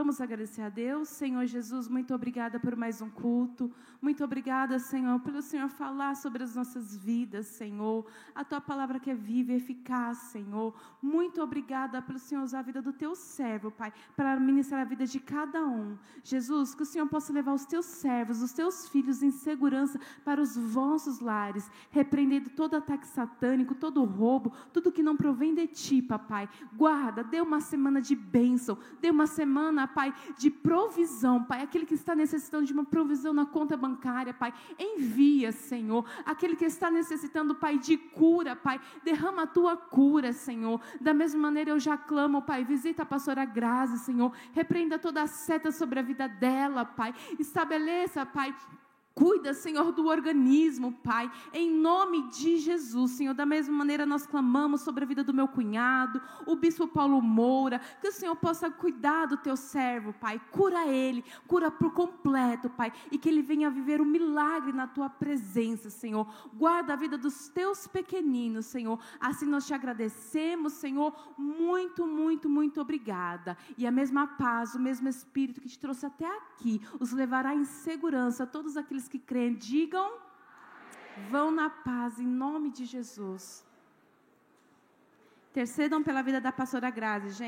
[0.00, 1.10] Vamos agradecer a Deus.
[1.10, 3.70] Senhor Jesus, muito obrigada por mais um culto.
[4.00, 8.06] Muito obrigada, Senhor, pelo Senhor falar sobre as nossas vidas, Senhor.
[8.34, 10.74] A tua palavra que é viva e eficaz, Senhor.
[11.02, 15.04] Muito obrigada pelo Senhor usar a vida do teu servo, Pai, para ministrar a vida
[15.04, 15.98] de cada um.
[16.24, 20.40] Jesus, que o Senhor possa levar os teus servos, os teus filhos em segurança para
[20.40, 26.00] os vossos lares, repreendendo todo ataque satânico, todo roubo, tudo que não provém de ti,
[26.00, 26.48] papai.
[26.74, 31.62] Guarda, dê uma semana de bênção, dê uma semana, pai, de provisão, pai.
[31.62, 36.04] Aquele que está necessitando de uma provisão na conta bancária, pai, envia, Senhor.
[36.24, 40.80] Aquele que está necessitando, pai, de cura, pai, derrama a tua cura, Senhor.
[41.00, 44.32] Da mesma maneira eu já clamo, pai, visita a pastora Grazi, Senhor.
[44.52, 47.14] Repreenda toda a seta sobre a vida dela, pai.
[47.38, 48.54] Estabeleça, pai,
[49.14, 53.34] Cuida, Senhor, do organismo, Pai, em nome de Jesus, Senhor.
[53.34, 57.80] Da mesma maneira, nós clamamos sobre a vida do meu cunhado, o bispo Paulo Moura,
[58.00, 60.40] que o Senhor possa cuidar do teu servo, Pai.
[60.50, 65.10] Cura ele, cura por completo, Pai, e que ele venha viver um milagre na tua
[65.10, 66.26] presença, Senhor.
[66.54, 68.98] Guarda a vida dos teus pequeninos, Senhor.
[69.18, 71.12] Assim nós te agradecemos, Senhor.
[71.36, 73.56] Muito, muito, muito obrigada.
[73.76, 77.64] E a mesma paz, o mesmo Espírito que te trouxe até aqui, os levará em
[77.64, 80.08] segurança, todos aqueles que creem, digam,
[81.30, 83.64] vão na paz, em nome de Jesus.
[85.50, 87.38] Intercedam pela vida da pastora Grazi, gente.